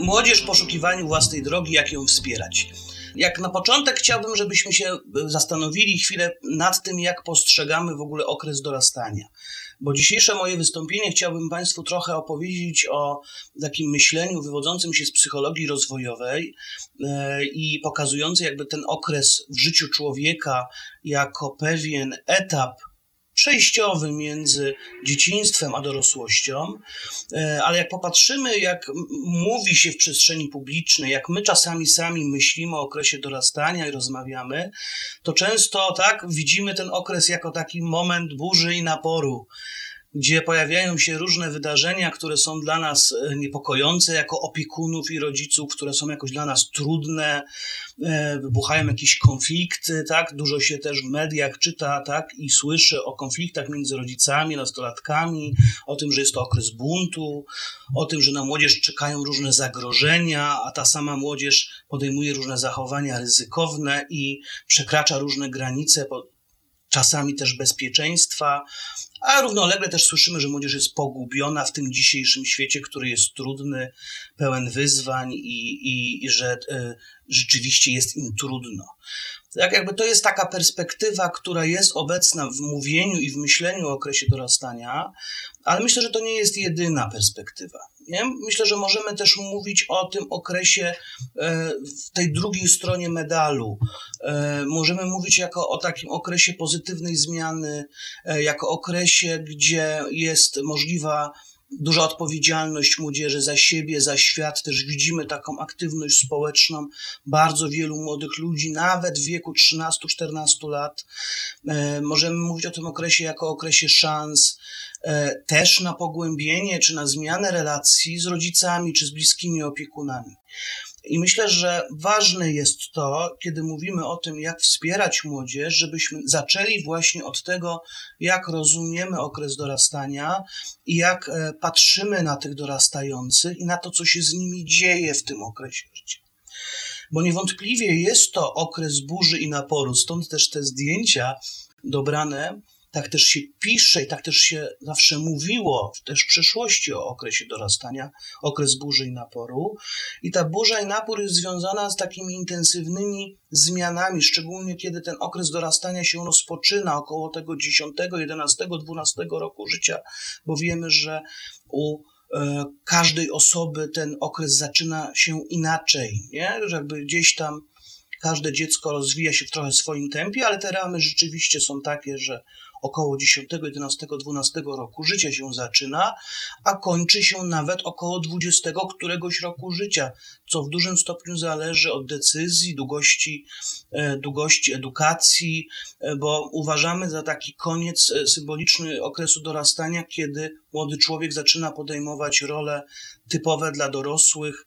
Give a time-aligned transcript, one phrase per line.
[0.00, 2.66] Młodzież w poszukiwaniu własnej drogi, jak ją wspierać.
[3.16, 8.62] Jak na początek chciałbym, żebyśmy się zastanowili chwilę nad tym, jak postrzegamy w ogóle okres
[8.62, 9.24] dorastania.
[9.80, 13.20] Bo dzisiejsze moje wystąpienie chciałbym Państwu trochę opowiedzieć o
[13.60, 16.54] takim myśleniu wywodzącym się z psychologii rozwojowej
[17.04, 20.66] e, i pokazujący jakby ten okres w życiu człowieka
[21.04, 22.70] jako pewien etap
[23.40, 24.74] przejściowy między
[25.06, 26.66] dzieciństwem a dorosłością,
[27.32, 28.86] e, ale jak popatrzymy, jak
[29.24, 34.70] mówi się w przestrzeni publicznej, jak my czasami sami myślimy o okresie dorastania i rozmawiamy,
[35.22, 39.46] to często tak widzimy ten okres jako taki moment burzy i naporu
[40.14, 45.72] gdzie pojawiają się różne wydarzenia, które są dla nas e, niepokojące jako opiekunów i rodziców,
[45.74, 47.42] które są jakoś dla nas trudne,
[48.02, 50.36] e, wybuchają jakieś konflikty, tak?
[50.36, 52.34] Dużo się też w mediach czyta, tak?
[52.38, 55.54] I słyszy o konfliktach między rodzicami, nastolatkami,
[55.86, 57.44] o tym, że jest to okres buntu,
[57.94, 63.18] o tym, że na młodzież czekają różne zagrożenia, a ta sama młodzież podejmuje różne zachowania
[63.18, 66.06] ryzykowne i przekracza różne granice,
[66.88, 68.64] czasami też bezpieczeństwa,
[69.20, 73.92] a równolegle też słyszymy, że młodzież jest pogubiona w tym dzisiejszym świecie, który jest trudny,
[74.36, 76.94] pełen wyzwań i, i, i że y,
[77.28, 78.84] rzeczywiście jest im trudno.
[79.54, 83.92] Tak jakby to jest taka perspektywa, która jest obecna w mówieniu i w myśleniu o
[83.92, 85.12] okresie dorastania,
[85.64, 87.78] ale myślę, że to nie jest jedyna perspektywa.
[88.10, 88.24] Nie?
[88.44, 90.94] Myślę, że możemy też mówić o tym okresie
[91.38, 91.72] e,
[92.06, 93.78] w tej drugiej stronie medalu.
[94.24, 97.84] E, możemy mówić jako o takim okresie pozytywnej zmiany,
[98.24, 101.32] e, jako okresie, gdzie jest możliwa
[101.70, 104.62] duża odpowiedzialność młodzieży za siebie, za świat.
[104.62, 106.86] Też widzimy taką aktywność społeczną
[107.26, 111.06] bardzo wielu młodych ludzi, nawet w wieku 13-14 lat.
[112.02, 114.58] Możemy mówić o tym okresie jako okresie szans,
[115.04, 120.36] E, też na pogłębienie czy na zmianę relacji z rodzicami czy z bliskimi opiekunami.
[121.04, 126.84] I myślę, że ważne jest to, kiedy mówimy o tym, jak wspierać młodzież, żebyśmy zaczęli
[126.84, 127.82] właśnie od tego,
[128.20, 130.42] jak rozumiemy okres dorastania
[130.86, 135.14] i jak e, patrzymy na tych dorastających i na to, co się z nimi dzieje
[135.14, 136.18] w tym okresie życia.
[137.12, 141.34] Bo niewątpliwie jest to okres burzy i naporu, stąd też te zdjęcia
[141.84, 142.60] dobrane
[142.90, 147.44] tak też się pisze i tak też się zawsze mówiło też w przeszłości o okresie
[147.46, 148.10] dorastania,
[148.42, 149.76] okres burzy i naporu.
[150.22, 155.50] I ta burza i napór jest związana z takimi intensywnymi zmianami, szczególnie kiedy ten okres
[155.50, 159.98] dorastania się rozpoczyna około tego 10, 11, 12 roku życia,
[160.46, 161.20] bo wiemy, że
[161.68, 162.02] u
[162.34, 166.60] e, każdej osoby ten okres zaczyna się inaczej, nie?
[166.66, 167.60] że jakby gdzieś tam
[168.20, 172.40] każde dziecko rozwija się w trochę swoim tempie, ale te ramy rzeczywiście są takie, że
[172.82, 176.14] około 10, 11, 12 roku życia się zaczyna,
[176.64, 180.12] a kończy się nawet około 20 któregoś roku życia,
[180.50, 183.46] co w dużym stopniu zależy od decyzji, długości,
[183.90, 185.68] e, długości edukacji,
[186.00, 192.40] e, bo uważamy za taki koniec e, symboliczny okresu dorastania, kiedy młody człowiek zaczyna podejmować
[192.40, 192.82] role
[193.28, 194.66] typowe dla dorosłych,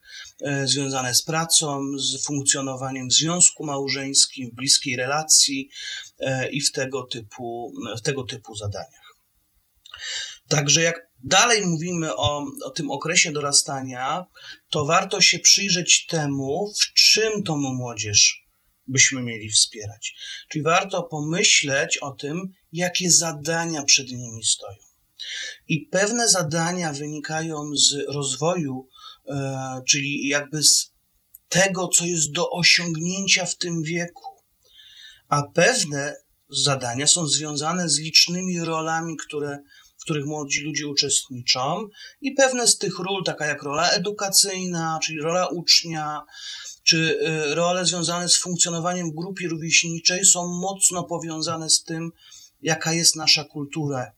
[0.65, 5.69] związane z pracą, z funkcjonowaniem w związku małżeńskim, w bliskiej relacji,
[6.51, 9.15] i w tego typu, w tego typu zadaniach.
[10.47, 14.25] Także jak dalej mówimy o, o tym okresie dorastania,
[14.69, 18.43] to warto się przyjrzeć temu, w czym tą młodzież
[18.87, 20.15] byśmy mieli wspierać.
[20.49, 24.77] Czyli warto pomyśleć o tym, jakie zadania przed nimi stoją.
[25.67, 28.87] I pewne zadania wynikają z rozwoju,
[29.27, 30.93] e, czyli jakby z
[31.49, 34.32] tego, co jest do osiągnięcia w tym wieku
[35.29, 36.15] a pewne
[36.49, 39.59] zadania są związane z licznymi rolami, które,
[39.97, 41.87] w których młodzi ludzie uczestniczą
[42.21, 46.21] i pewne z tych ról, taka jak rola edukacyjna, czyli rola ucznia,
[46.83, 52.11] czy y, role związane z funkcjonowaniem w grupie rówieśniczej są mocno powiązane z tym,
[52.61, 54.11] jaka jest nasza kultura,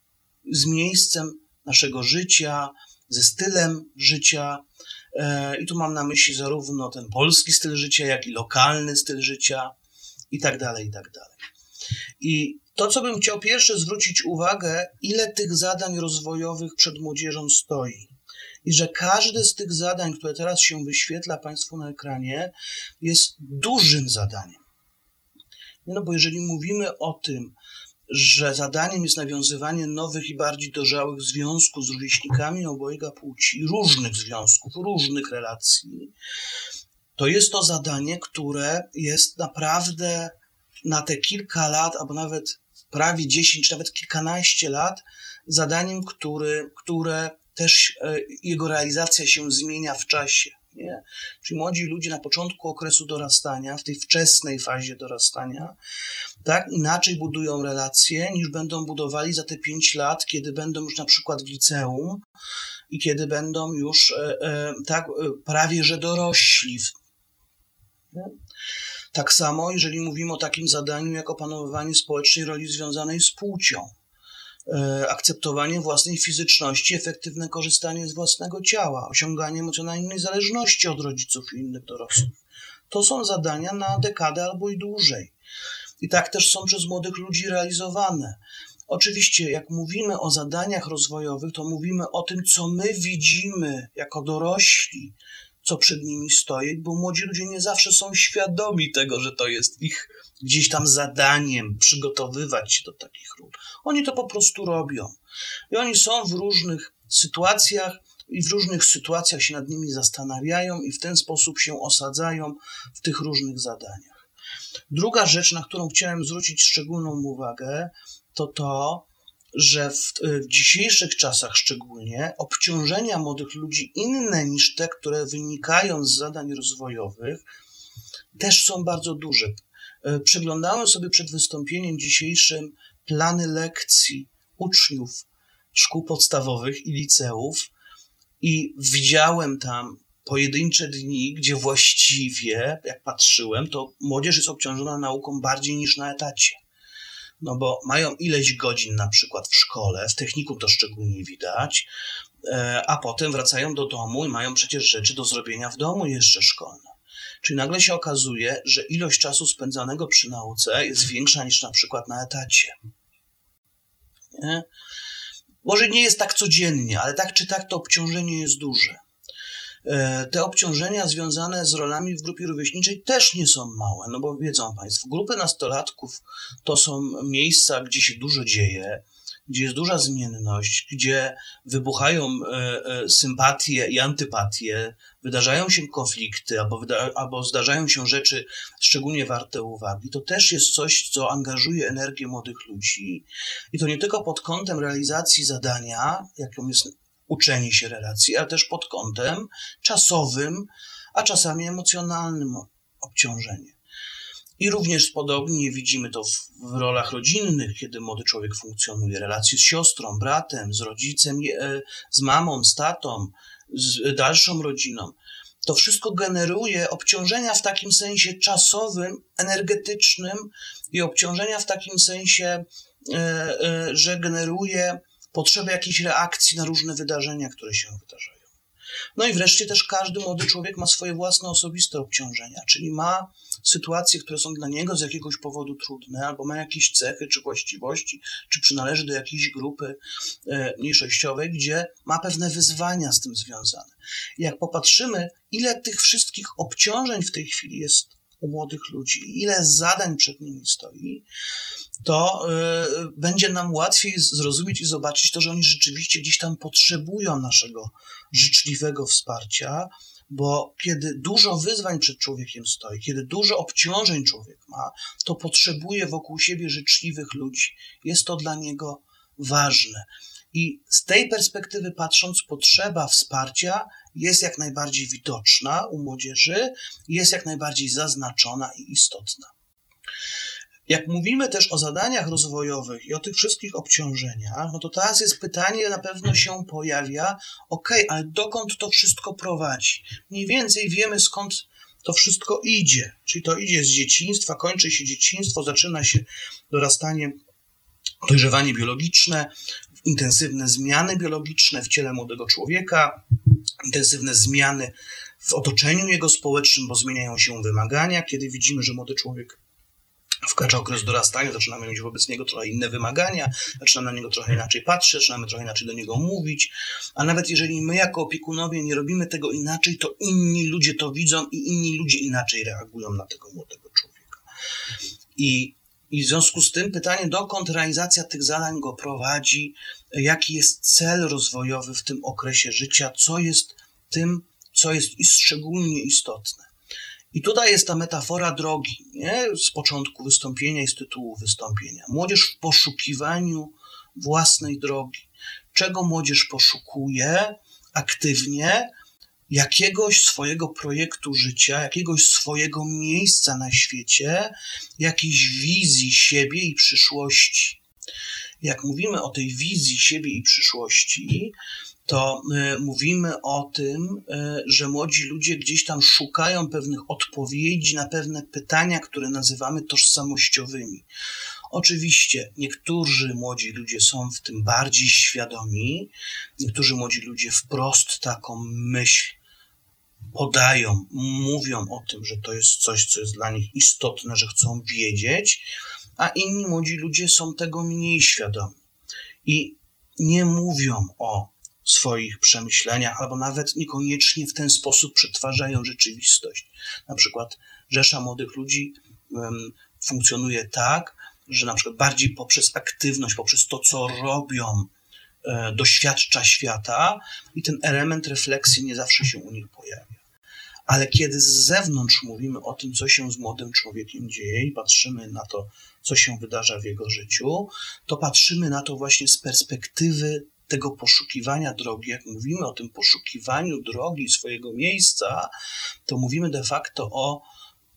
[0.52, 1.32] z miejscem
[1.66, 2.70] naszego życia,
[3.10, 4.58] ze stylem życia.
[5.16, 9.22] E, I tu mam na myśli zarówno ten polski styl życia, jak i lokalny styl
[9.22, 9.70] życia
[10.36, 11.38] i tak dalej, i tak dalej.
[12.20, 18.08] I to, co bym chciał pierwsze zwrócić uwagę, ile tych zadań rozwojowych przed młodzieżą stoi.
[18.66, 22.52] i że każde z tych zadań, które teraz się wyświetla Państwu na ekranie,
[23.02, 24.62] jest dużym zadaniem.
[25.88, 27.54] No bo jeżeli mówimy o tym,
[28.10, 34.74] że zadaniem jest nawiązywanie nowych i bardziej dojrzałych związków z rówieśnikami obojga płci, różnych związków,
[34.76, 36.14] różnych relacji,
[37.16, 40.30] to jest to zadanie, które jest naprawdę
[40.86, 42.60] na te kilka lat, albo nawet
[42.90, 45.02] prawie 10, nawet kilkanaście lat,
[45.48, 50.50] zadaniem, który, które też e, jego realizacja się zmienia w czasie.
[50.76, 51.02] Nie?
[51.44, 55.76] Czyli młodzi ludzie na początku okresu dorastania, w tej wczesnej fazie dorastania,
[56.44, 61.06] tak inaczej budują relacje niż będą budowali za te 5 lat, kiedy będą już na
[61.06, 62.22] przykład w liceum
[62.90, 65.06] i kiedy będą już e, e, tak
[65.46, 66.80] prawie że dorośli.
[69.12, 73.90] Tak samo, jeżeli mówimy o takim zadaniu jak opanowywanie społecznej roli związanej z płcią.
[74.74, 81.60] E, akceptowanie własnej fizyczności, efektywne korzystanie z własnego ciała, osiąganie emocjonalnej zależności od rodziców i
[81.60, 82.30] innych dorosłych.
[82.90, 85.34] To są zadania na dekadę albo i dłużej.
[86.02, 88.36] I tak też są przez młodych ludzi realizowane.
[88.88, 95.14] Oczywiście, jak mówimy o zadaniach rozwojowych, to mówimy o tym, co my widzimy jako dorośli,
[95.66, 99.82] co przed nimi stoi, bo młodzi ludzie nie zawsze są świadomi tego, że to jest
[99.82, 100.10] ich
[100.42, 103.52] gdzieś tam zadaniem przygotowywać się do takich ról.
[103.84, 105.08] Oni to po prostu robią.
[105.72, 107.98] I oni są w różnych sytuacjach
[108.30, 112.56] i w różnych sytuacjach się nad nimi zastanawiają i w ten sposób się osadzają
[112.96, 114.30] w tych różnych zadaniach.
[114.92, 117.90] Druga rzecz, na którą chciałem zwrócić szczególną uwagę,
[118.34, 119.06] to to,
[119.56, 126.18] że w, w, dzisiejszych czasach szczególnie obciążenia młodych ludzi inne niż te, które wynikają z
[126.18, 127.40] zadań rozwojowych,
[128.40, 129.46] też są bardzo duże.
[130.04, 132.72] E, przeglądałem sobie przed wystąpieniem dzisiejszym
[133.06, 135.10] plany lekcji uczniów
[135.74, 137.58] szkół podstawowych i liceów
[138.42, 145.76] i widziałem tam pojedyncze dni, gdzie właściwie, jak patrzyłem, to młodzież jest obciążona nauką bardziej
[145.76, 146.56] niż na etacie.
[147.46, 151.88] No bo mają ileś godzin na przykład w szkole, w technikum to szczególnie widać,
[152.52, 156.42] e, a potem wracają do domu i mają przecież rzeczy do zrobienia w domu jeszcze
[156.42, 156.90] szkolne.
[157.42, 162.08] Czyli nagle się okazuje, że ilość czasu spędzanego przy nauce jest większa niż na przykład
[162.08, 162.72] na etacie.
[164.44, 164.64] Nie?
[165.64, 168.96] Może nie jest tak codziennie, ale tak czy tak to obciążenie jest duże.
[169.88, 174.38] E, te obciążenia związane z rolami w grupie rówieśniczej też nie są małe, no bo
[174.38, 176.22] wiedzą Państwo, grupy nastolatków
[176.64, 179.04] to są miejsca, gdzie się dużo dzieje,
[179.48, 181.36] gdzie jest duża zmienność, gdzie
[181.66, 188.46] wybuchają e, e, sympatie i antypatie, wydarzają się konflikty albo, wyda- albo zdarzają się rzeczy
[188.82, 193.26] szczególnie warte uwagi, to też jest coś, co angażuje energię młodych ludzi.
[193.74, 198.66] I to nie tylko pod kątem realizacji zadania, jaką jest uczenie się relacji, ale też
[198.66, 199.48] pod kątem
[199.82, 200.66] czasowym,
[201.14, 202.56] a czasami emocjonalnym
[203.02, 203.76] obciążeniem.
[204.60, 206.28] I również podobnie widzimy to w,
[206.72, 211.82] w, rolach rodzinnych, kiedy młody człowiek funkcjonuje, relacje z siostrą, bratem, z rodzicem, e,
[212.12, 213.28] z mamą, z tatą,
[213.74, 215.12] z dalszą rodziną.
[215.66, 220.38] To wszystko generuje obciążenia w takim sensie czasowym, energetycznym
[220.92, 222.66] i obciążenia w takim sensie,
[223.14, 225.00] e, e, że generuje
[225.36, 228.36] potrzebę jakiejś reakcji na różne wydarzenia, które się wydarzają.
[229.18, 233.32] No i wreszcie też każdy młody człowiek ma swoje własne osobiste obciążenia, czyli ma
[233.64, 238.22] sytuacje, które są dla niego z jakiegoś powodu trudne, albo ma jakieś cechy czy właściwości,
[238.50, 239.96] czy przynależy do jakiejś grupy
[240.48, 243.92] e, mniejszościowej, gdzie ma pewne wyzwania z tym związane.
[244.38, 250.18] Jak popatrzymy, ile tych wszystkich obciążeń w tej chwili jest u młodych ludzi, ile zadań
[250.18, 251.24] przed nimi stoi,
[252.04, 257.40] to y, będzie nam łatwiej zrozumieć i zobaczyć to, że oni rzeczywiście gdzieś tam potrzebują
[257.40, 257.90] naszego
[258.32, 259.88] życzliwego wsparcia,
[260.30, 264.92] bo kiedy dużo wyzwań przed człowiekiem stoi, kiedy dużo obciążeń człowiek ma,
[265.26, 267.76] to potrzebuje wokół siebie życzliwych ludzi.
[268.04, 269.02] Jest to dla niego
[269.38, 270.04] ważne.
[270.56, 273.86] I z tej perspektywy patrząc, potrzeba wsparcia
[274.16, 276.74] jest jak najbardziej widoczna u młodzieży,
[277.08, 279.48] jest jak najbardziej zaznaczona i istotna.
[280.88, 285.40] Jak mówimy też o zadaniach rozwojowych i o tych wszystkich obciążeniach, no to teraz jest
[285.40, 287.38] pytanie, na pewno się pojawia,
[287.70, 290.04] ok, ale dokąd to wszystko prowadzi?
[290.30, 291.68] Mniej więcej wiemy skąd
[292.04, 293.12] to wszystko idzie.
[293.26, 296.20] Czyli to idzie z dzieciństwa, kończy się dzieciństwo, zaczyna się
[296.72, 297.32] dorastanie,
[298.30, 299.52] dojrzewanie biologiczne,
[300.06, 303.24] intensywne zmiany biologiczne w ciele młodego człowieka,
[303.86, 304.92] intensywne zmiany
[305.40, 309.60] w otoczeniu jego społecznym, bo zmieniają się wymagania, kiedy widzimy, że młody człowiek
[310.48, 314.82] wkracza okres dorastania, zaczynamy mieć wobec niego trochę inne wymagania, zaczynamy na niego trochę inaczej
[314.82, 316.72] patrzeć, zaczynamy trochę inaczej do niego mówić,
[317.16, 321.48] a nawet jeżeli my jako opiekunowie nie robimy tego inaczej, to inni ludzie to widzą
[321.52, 324.40] i inni ludzie inaczej reagują na tego młodego człowieka.
[325.38, 325.75] I,
[326.12, 329.74] i w związku z tym pytanie, dokąd realizacja tych zadań go prowadzi,
[330.14, 333.76] jaki jest cel rozwojowy w tym okresie życia, co jest
[334.10, 334.42] tym,
[334.74, 336.64] co jest szczególnie istotne.
[337.34, 339.46] I tutaj jest ta metafora drogi, nie?
[339.58, 342.04] z początku wystąpienia i z tytułu wystąpienia.
[342.08, 343.72] Młodzież w poszukiwaniu
[344.16, 345.20] własnej drogi.
[345.74, 347.56] Czego młodzież poszukuje
[347.94, 348.90] aktywnie?
[349.50, 354.50] Jakiegoś swojego projektu życia, jakiegoś swojego miejsca na świecie,
[355.00, 357.82] jakiejś wizji siebie i przyszłości.
[358.62, 361.52] Jak mówimy o tej wizji siebie i przyszłości,
[362.06, 362.42] to
[362.76, 368.44] y, mówimy o tym, y, że młodzi ludzie gdzieś tam szukają pewnych odpowiedzi na pewne
[368.44, 371.06] pytania, które nazywamy tożsamościowymi.
[371.76, 376.10] Oczywiście niektórzy młodzi ludzie są w tym bardziej świadomi,
[376.60, 379.36] niektórzy młodzi ludzie wprost taką myśl
[380.34, 384.82] podają, mówią o tym, że to jest coś, co jest dla nich istotne, że chcą
[384.94, 385.66] wiedzieć,
[386.18, 388.76] a inni młodzi ludzie są tego mniej świadomi
[389.46, 389.78] i
[390.20, 391.54] nie mówią o
[391.84, 396.72] swoich przemyśleniach, albo nawet niekoniecznie w ten sposób przetwarzają rzeczywistość.
[397.08, 397.58] Na przykład
[397.90, 398.94] Rzesza Młodych Ludzi
[400.06, 401.15] funkcjonuje tak,
[401.48, 404.66] że na przykład bardziej poprzez aktywność, poprzez to, co robią,
[405.46, 407.20] e, doświadcza świata
[407.56, 410.16] i ten element refleksji nie zawsze się u nich pojawia.
[410.86, 415.32] Ale kiedy z zewnątrz mówimy o tym, co się z młodym człowiekiem dzieje i patrzymy
[415.32, 415.68] na to,
[416.02, 417.68] co się wydarza w jego życiu,
[418.06, 423.82] to patrzymy na to właśnie z perspektywy tego poszukiwania drogi, jak mówimy o tym poszukiwaniu
[423.82, 425.50] drogi swojego miejsca,
[426.06, 427.42] to mówimy de facto o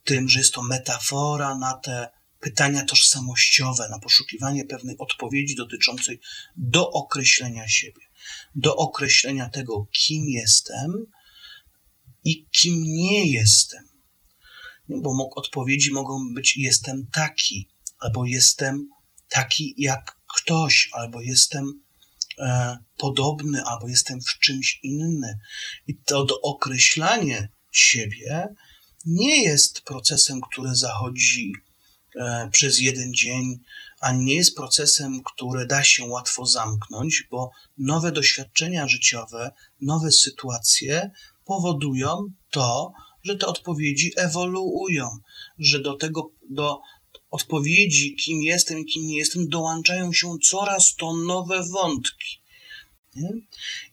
[0.03, 6.19] tym, że jest to metafora na te pytania tożsamościowe, na poszukiwanie pewnej odpowiedzi dotyczącej
[6.57, 8.01] dookreślenia siebie,
[8.55, 11.05] do określenia tego, kim jestem
[12.23, 13.83] i kim nie jestem.
[14.89, 17.69] Bo odpowiedzi mogą być jestem taki,
[17.99, 18.89] albo jestem
[19.29, 21.81] taki jak ktoś, albo jestem
[22.39, 25.39] e, podobny, albo jestem w czymś inny.
[25.87, 28.55] I to dookreślanie siebie
[29.05, 31.53] nie jest procesem, który zachodzi
[32.51, 33.59] przez jeden dzień,
[33.99, 41.11] a nie jest procesem, który da się łatwo zamknąć, bo nowe doświadczenia życiowe, nowe sytuacje
[41.45, 45.09] powodują to, że te odpowiedzi ewoluują,
[45.59, 46.81] że do tego, do
[47.31, 52.38] odpowiedzi, kim jestem kim nie jestem, dołączają się coraz to nowe wątki.
[53.15, 53.29] Nie?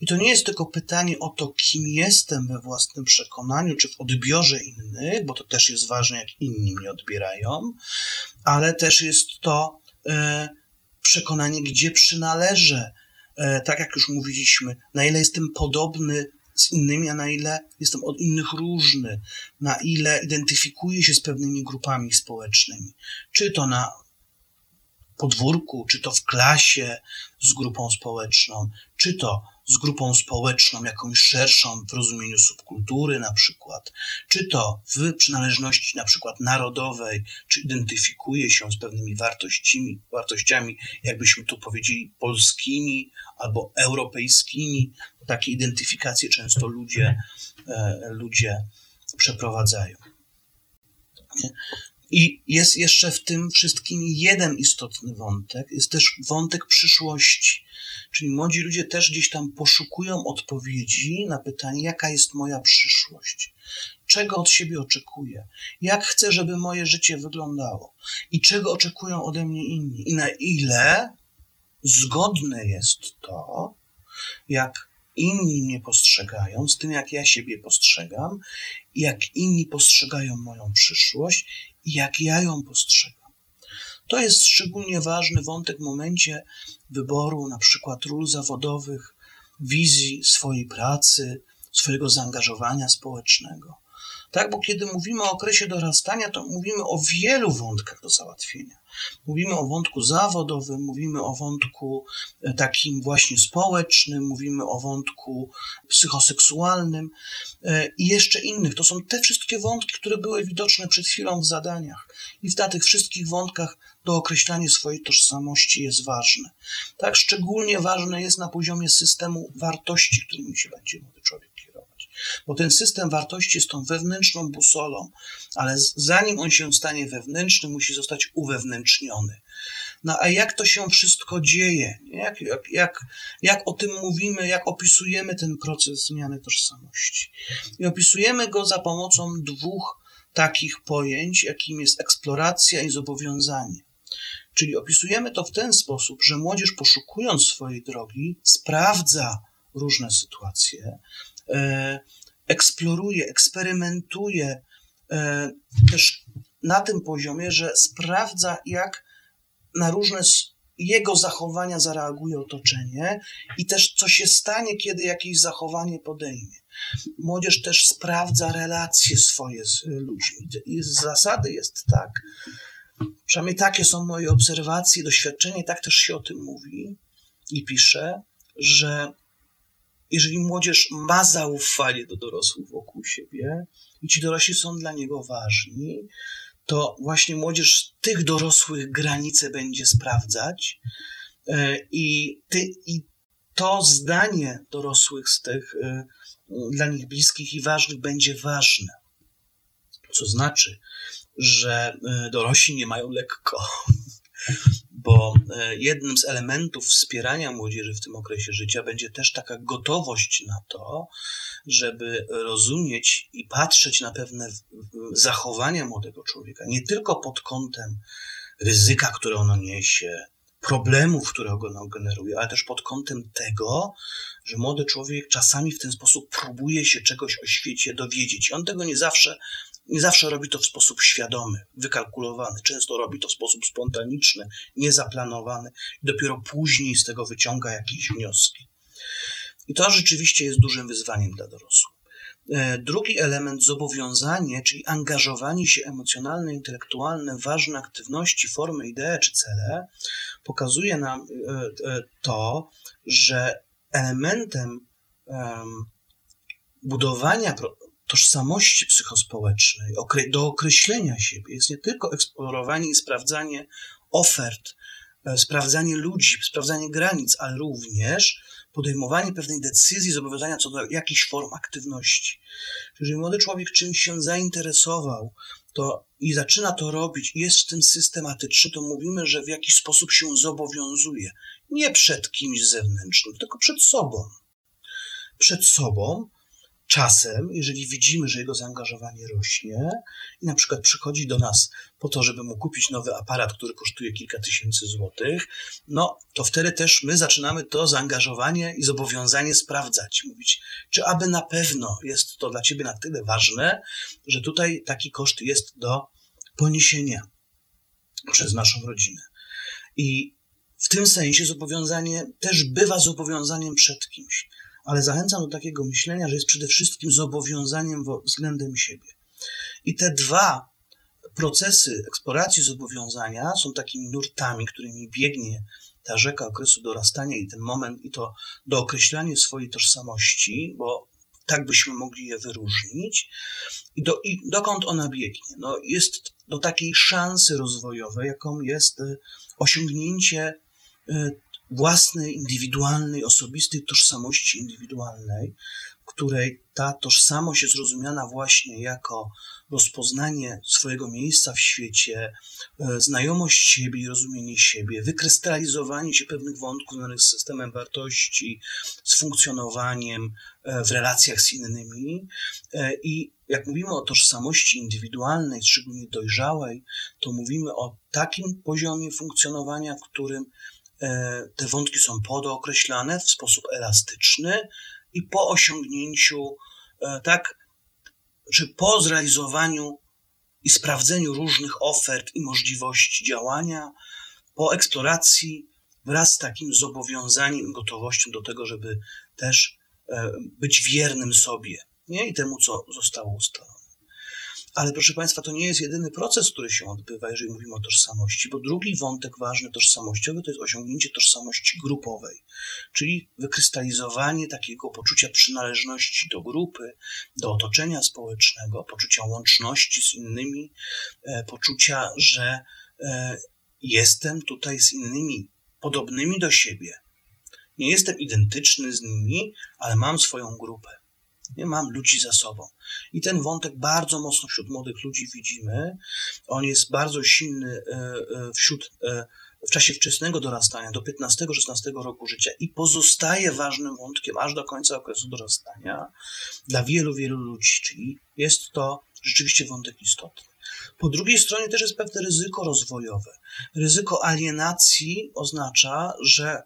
[0.00, 4.00] I to nie jest tylko pytanie o to, kim jestem we własnym przekonaniu, czy w
[4.00, 7.72] odbiorze innych, bo to też jest ważne, jak inni mnie odbierają,
[8.44, 10.48] ale też jest to e,
[11.02, 12.92] przekonanie, gdzie przynależę.
[13.36, 18.04] E, tak jak już mówiliśmy, na ile jestem podobny z innymi, a na ile jestem
[18.04, 19.20] od innych różny,
[19.60, 22.94] na ile identyfikuję się z pewnymi grupami społecznymi.
[23.32, 23.92] Czy to na
[25.16, 26.96] podwórku, czy to w klasie
[27.40, 33.92] z grupą społeczną, czy to z grupą społeczną jakąś szerszą w rozumieniu subkultury na przykład,
[34.28, 41.44] czy to w przynależności na przykład narodowej, czy identyfikuje się z pewnymi wartościami, wartościami, jakbyśmy
[41.44, 44.92] tu powiedzieli, polskimi albo europejskimi.
[45.26, 47.16] Takie identyfikacje często ludzie,
[47.68, 48.56] e, ludzie
[49.16, 49.96] przeprowadzają.
[52.10, 57.65] I jest jeszcze w tym wszystkim jeden istotny wątek, jest też wątek przyszłości.
[58.10, 63.54] Czyli młodzi ludzie też gdzieś tam poszukują odpowiedzi na pytanie, jaka jest moja przyszłość,
[64.06, 65.48] czego od siebie oczekuję,
[65.80, 67.94] jak chcę, żeby moje życie wyglądało?
[68.30, 70.10] I czego oczekują ode mnie inni?
[70.10, 71.12] I na ile
[71.82, 73.74] zgodne jest to,
[74.48, 78.38] jak inni mnie postrzegają, z tym jak ja siebie postrzegam,
[78.94, 83.15] jak inni postrzegają moją przyszłość i jak ja ją postrzegam.
[84.08, 86.44] To jest szczególnie ważny wątek w momencie
[86.90, 89.14] wyboru na przykład ról zawodowych,
[89.60, 93.85] wizji swojej pracy, swojego zaangażowania społecznego.
[94.30, 98.76] Tak, bo kiedy mówimy o okresie dorastania, to mówimy o wielu wątkach do załatwienia.
[99.26, 102.04] Mówimy o wątku zawodowym, mówimy o wątku
[102.42, 105.50] e, takim właśnie społecznym, mówimy o wątku
[105.88, 107.10] psychoseksualnym
[107.62, 108.74] e, i jeszcze innych.
[108.74, 112.08] To są te wszystkie wątki, które były widoczne przed chwilą w zadaniach.
[112.42, 116.50] I w tych wszystkich wątkach dookreślanie swojej tożsamości jest ważne.
[116.96, 121.55] Tak, szczególnie ważne jest na poziomie systemu wartości, którymi się będzie młody człowiek.
[122.46, 125.10] Bo ten system wartości jest tą wewnętrzną busolą,
[125.54, 129.40] ale zanim on się stanie wewnętrzny, musi zostać uwewnętrzniony.
[130.04, 131.98] No a jak to się wszystko dzieje?
[132.04, 133.00] Jak, jak, jak,
[133.42, 137.30] jak o tym mówimy, jak opisujemy ten proces zmiany tożsamości?
[137.78, 143.80] I opisujemy go za pomocą dwóch takich pojęć, jakim jest eksploracja i zobowiązanie.
[144.54, 149.38] Czyli opisujemy to w ten sposób, że młodzież poszukując swojej drogi, sprawdza
[149.74, 150.98] różne sytuacje,
[152.46, 154.62] eksploruje, eksperymentuje
[155.10, 155.50] e,
[155.90, 156.24] też
[156.62, 159.04] na tym poziomie, że sprawdza, jak
[159.74, 160.20] na różne
[160.78, 163.20] jego zachowania zareaguje otoczenie
[163.58, 166.56] i też co się stanie, kiedy jakieś zachowanie podejmie.
[167.18, 170.48] Młodzież też sprawdza relacje swoje z ludźmi.
[170.66, 172.10] I z zasady jest tak,
[173.26, 176.96] przynajmniej takie są moje obserwacje, doświadczenie, tak też się o tym mówi
[177.50, 178.22] i pisze,
[178.56, 179.12] że
[180.10, 183.66] jeżeli młodzież ma zaufanie do dorosłych wokół siebie
[184.02, 186.08] i ci dorośli są dla niego ważni,
[186.66, 190.80] to właśnie młodzież tych dorosłych granice będzie sprawdzać
[191.48, 193.02] e, i, ty, i
[193.54, 196.04] to zdanie dorosłych z tych e,
[196.72, 198.92] dla nich bliskich i ważnych będzie ważne.
[200.12, 200.78] Co znaczy,
[201.38, 203.64] że e, dorośli nie mają lekko,
[205.06, 205.34] bo
[205.78, 211.08] jednym z elementów wspierania młodzieży w tym okresie życia będzie też taka gotowość na to,
[211.66, 214.48] żeby rozumieć i patrzeć na pewne
[215.12, 217.98] zachowania młodego człowieka, nie tylko pod kątem
[218.60, 220.24] ryzyka, które ono niesie,
[220.60, 223.94] problemów, które ono generuje, ale też pod kątem tego,
[224.44, 228.50] że młody człowiek czasami w ten sposób próbuje się czegoś o świecie dowiedzieć.
[228.50, 229.38] I on tego nie zawsze,
[229.88, 232.60] nie zawsze robi to w sposób świadomy, wykalkulowany.
[232.64, 235.70] Często robi to w sposób spontaniczny, niezaplanowany
[236.02, 238.68] i dopiero później z tego wyciąga jakieś wnioski.
[239.68, 241.96] I to rzeczywiście jest dużym wyzwaniem dla dorosłych.
[242.50, 249.86] E, drugi element, zobowiązanie, czyli angażowanie się emocjonalne, intelektualne ważne aktywności, formy, idee czy cele,
[250.44, 251.52] pokazuje nam e,
[251.90, 252.70] e, to,
[253.06, 253.54] że
[253.92, 254.86] elementem
[256.82, 257.52] budowania
[258.06, 259.94] tożsamości psychospołecznej,
[260.30, 263.66] do określenia siebie jest nie tylko eksplorowanie i sprawdzanie
[264.10, 264.74] ofert,
[265.36, 268.40] sprawdzanie ludzi, sprawdzanie granic, ale również
[268.72, 272.40] podejmowanie pewnej decyzji, zobowiązania co do jakichś form aktywności.
[273.00, 275.34] Jeżeli młody człowiek czymś się zainteresował,
[275.72, 280.12] to i zaczyna to robić, jest w tym systematyczny, to mówimy, że w jakiś sposób
[280.12, 281.30] się zobowiązuje.
[281.70, 284.24] Nie przed kimś zewnętrznym, tylko przed sobą.
[285.38, 286.28] Przed sobą,
[286.86, 289.90] czasem, jeżeli widzimy, że jego zaangażowanie rośnie
[290.40, 294.12] i na przykład przychodzi do nas po to, żeby mu kupić nowy aparat, który kosztuje
[294.12, 295.46] kilka tysięcy złotych,
[295.88, 300.22] no to wtedy też my zaczynamy to zaangażowanie i zobowiązanie sprawdzać.
[300.28, 303.80] Mówić, czy aby na pewno jest to dla ciebie na tyle ważne,
[304.26, 306.06] że tutaj taki koszt jest do
[306.56, 307.22] poniesienia
[308.32, 309.22] przez naszą rodzinę.
[309.96, 310.36] I
[310.78, 314.48] w tym sensie zobowiązanie też bywa zobowiązaniem przed kimś
[314.86, 319.08] ale zachęcam do takiego myślenia, że jest przede wszystkim zobowiązaniem względem siebie.
[319.84, 320.68] I te dwa
[321.34, 325.64] procesy eksploracji zobowiązania są takimi nurtami, którymi biegnie
[326.02, 328.32] ta rzeka okresu dorastania i ten moment, i to
[328.66, 331.08] do określania swojej tożsamości, bo
[331.46, 333.28] tak byśmy mogli je wyróżnić.
[333.96, 335.56] I, do, i dokąd ona biegnie?
[335.58, 339.16] No, jest do takiej szansy rozwojowej, jaką jest e,
[339.58, 340.60] osiągnięcie
[341.08, 341.30] e,
[341.70, 345.54] własnej, indywidualnej, osobistej tożsamości indywidualnej,
[346.06, 349.30] której ta tożsamość jest rozumiana właśnie jako
[349.70, 352.32] rozpoznanie swojego miejsca w świecie,
[352.80, 358.60] e, znajomość siebie i rozumienie siebie, wykrystalizowanie się pewnych wątków związanych z systemem wartości,
[359.04, 360.32] z funkcjonowaniem
[360.64, 362.28] e, w relacjach z innymi.
[362.72, 366.84] E, I jak mówimy o tożsamości indywidualnej, szczególnie dojrzałej,
[367.20, 370.44] to mówimy o takim poziomie funkcjonowania, w którym
[371.56, 374.68] te wątki są podookreślane w sposób elastyczny
[375.12, 376.56] i po osiągnięciu,
[377.00, 377.54] e, tak,
[378.54, 379.98] czy po zrealizowaniu
[380.62, 383.90] i sprawdzeniu różnych ofert i możliwości działania,
[384.54, 385.68] po eksploracji,
[386.04, 388.98] wraz z takim zobowiązaniem, gotowością do tego, żeby
[389.36, 389.78] też
[390.08, 391.78] e, być wiernym sobie
[392.08, 392.28] nie?
[392.28, 393.75] i temu, co zostało ustalone.
[394.76, 398.48] Ale proszę Państwa, to nie jest jedyny proces, który się odbywa, jeżeli mówimy o tożsamości,
[398.48, 402.36] bo drugi wątek ważny tożsamościowy to jest osiągnięcie tożsamości grupowej,
[402.92, 406.92] czyli wykrystalizowanie takiego poczucia przynależności do grupy,
[407.36, 410.72] do otoczenia społecznego, poczucia łączności z innymi,
[411.24, 412.60] e, poczucia, że
[413.00, 413.36] e,
[413.82, 416.92] jestem tutaj z innymi podobnymi do siebie.
[417.78, 421.05] Nie jestem identyczny z nimi, ale mam swoją grupę.
[421.56, 422.68] Nie mam ludzi za sobą.
[423.12, 425.96] I ten wątek bardzo mocno wśród młodych ludzi widzimy.
[426.46, 428.90] On jest bardzo silny e, e, wśród
[429.68, 434.96] w czasie wczesnego dorastania, do 15-16 roku życia i pozostaje ważnym wątkiem aż do końca
[434.96, 436.06] okresu dorastania
[436.68, 440.48] dla wielu, wielu ludzi, czyli jest to rzeczywiście wątek istotny.
[440.98, 443.30] Po drugiej stronie też jest pewne ryzyko rozwojowe.
[443.76, 446.62] Ryzyko alienacji oznacza, że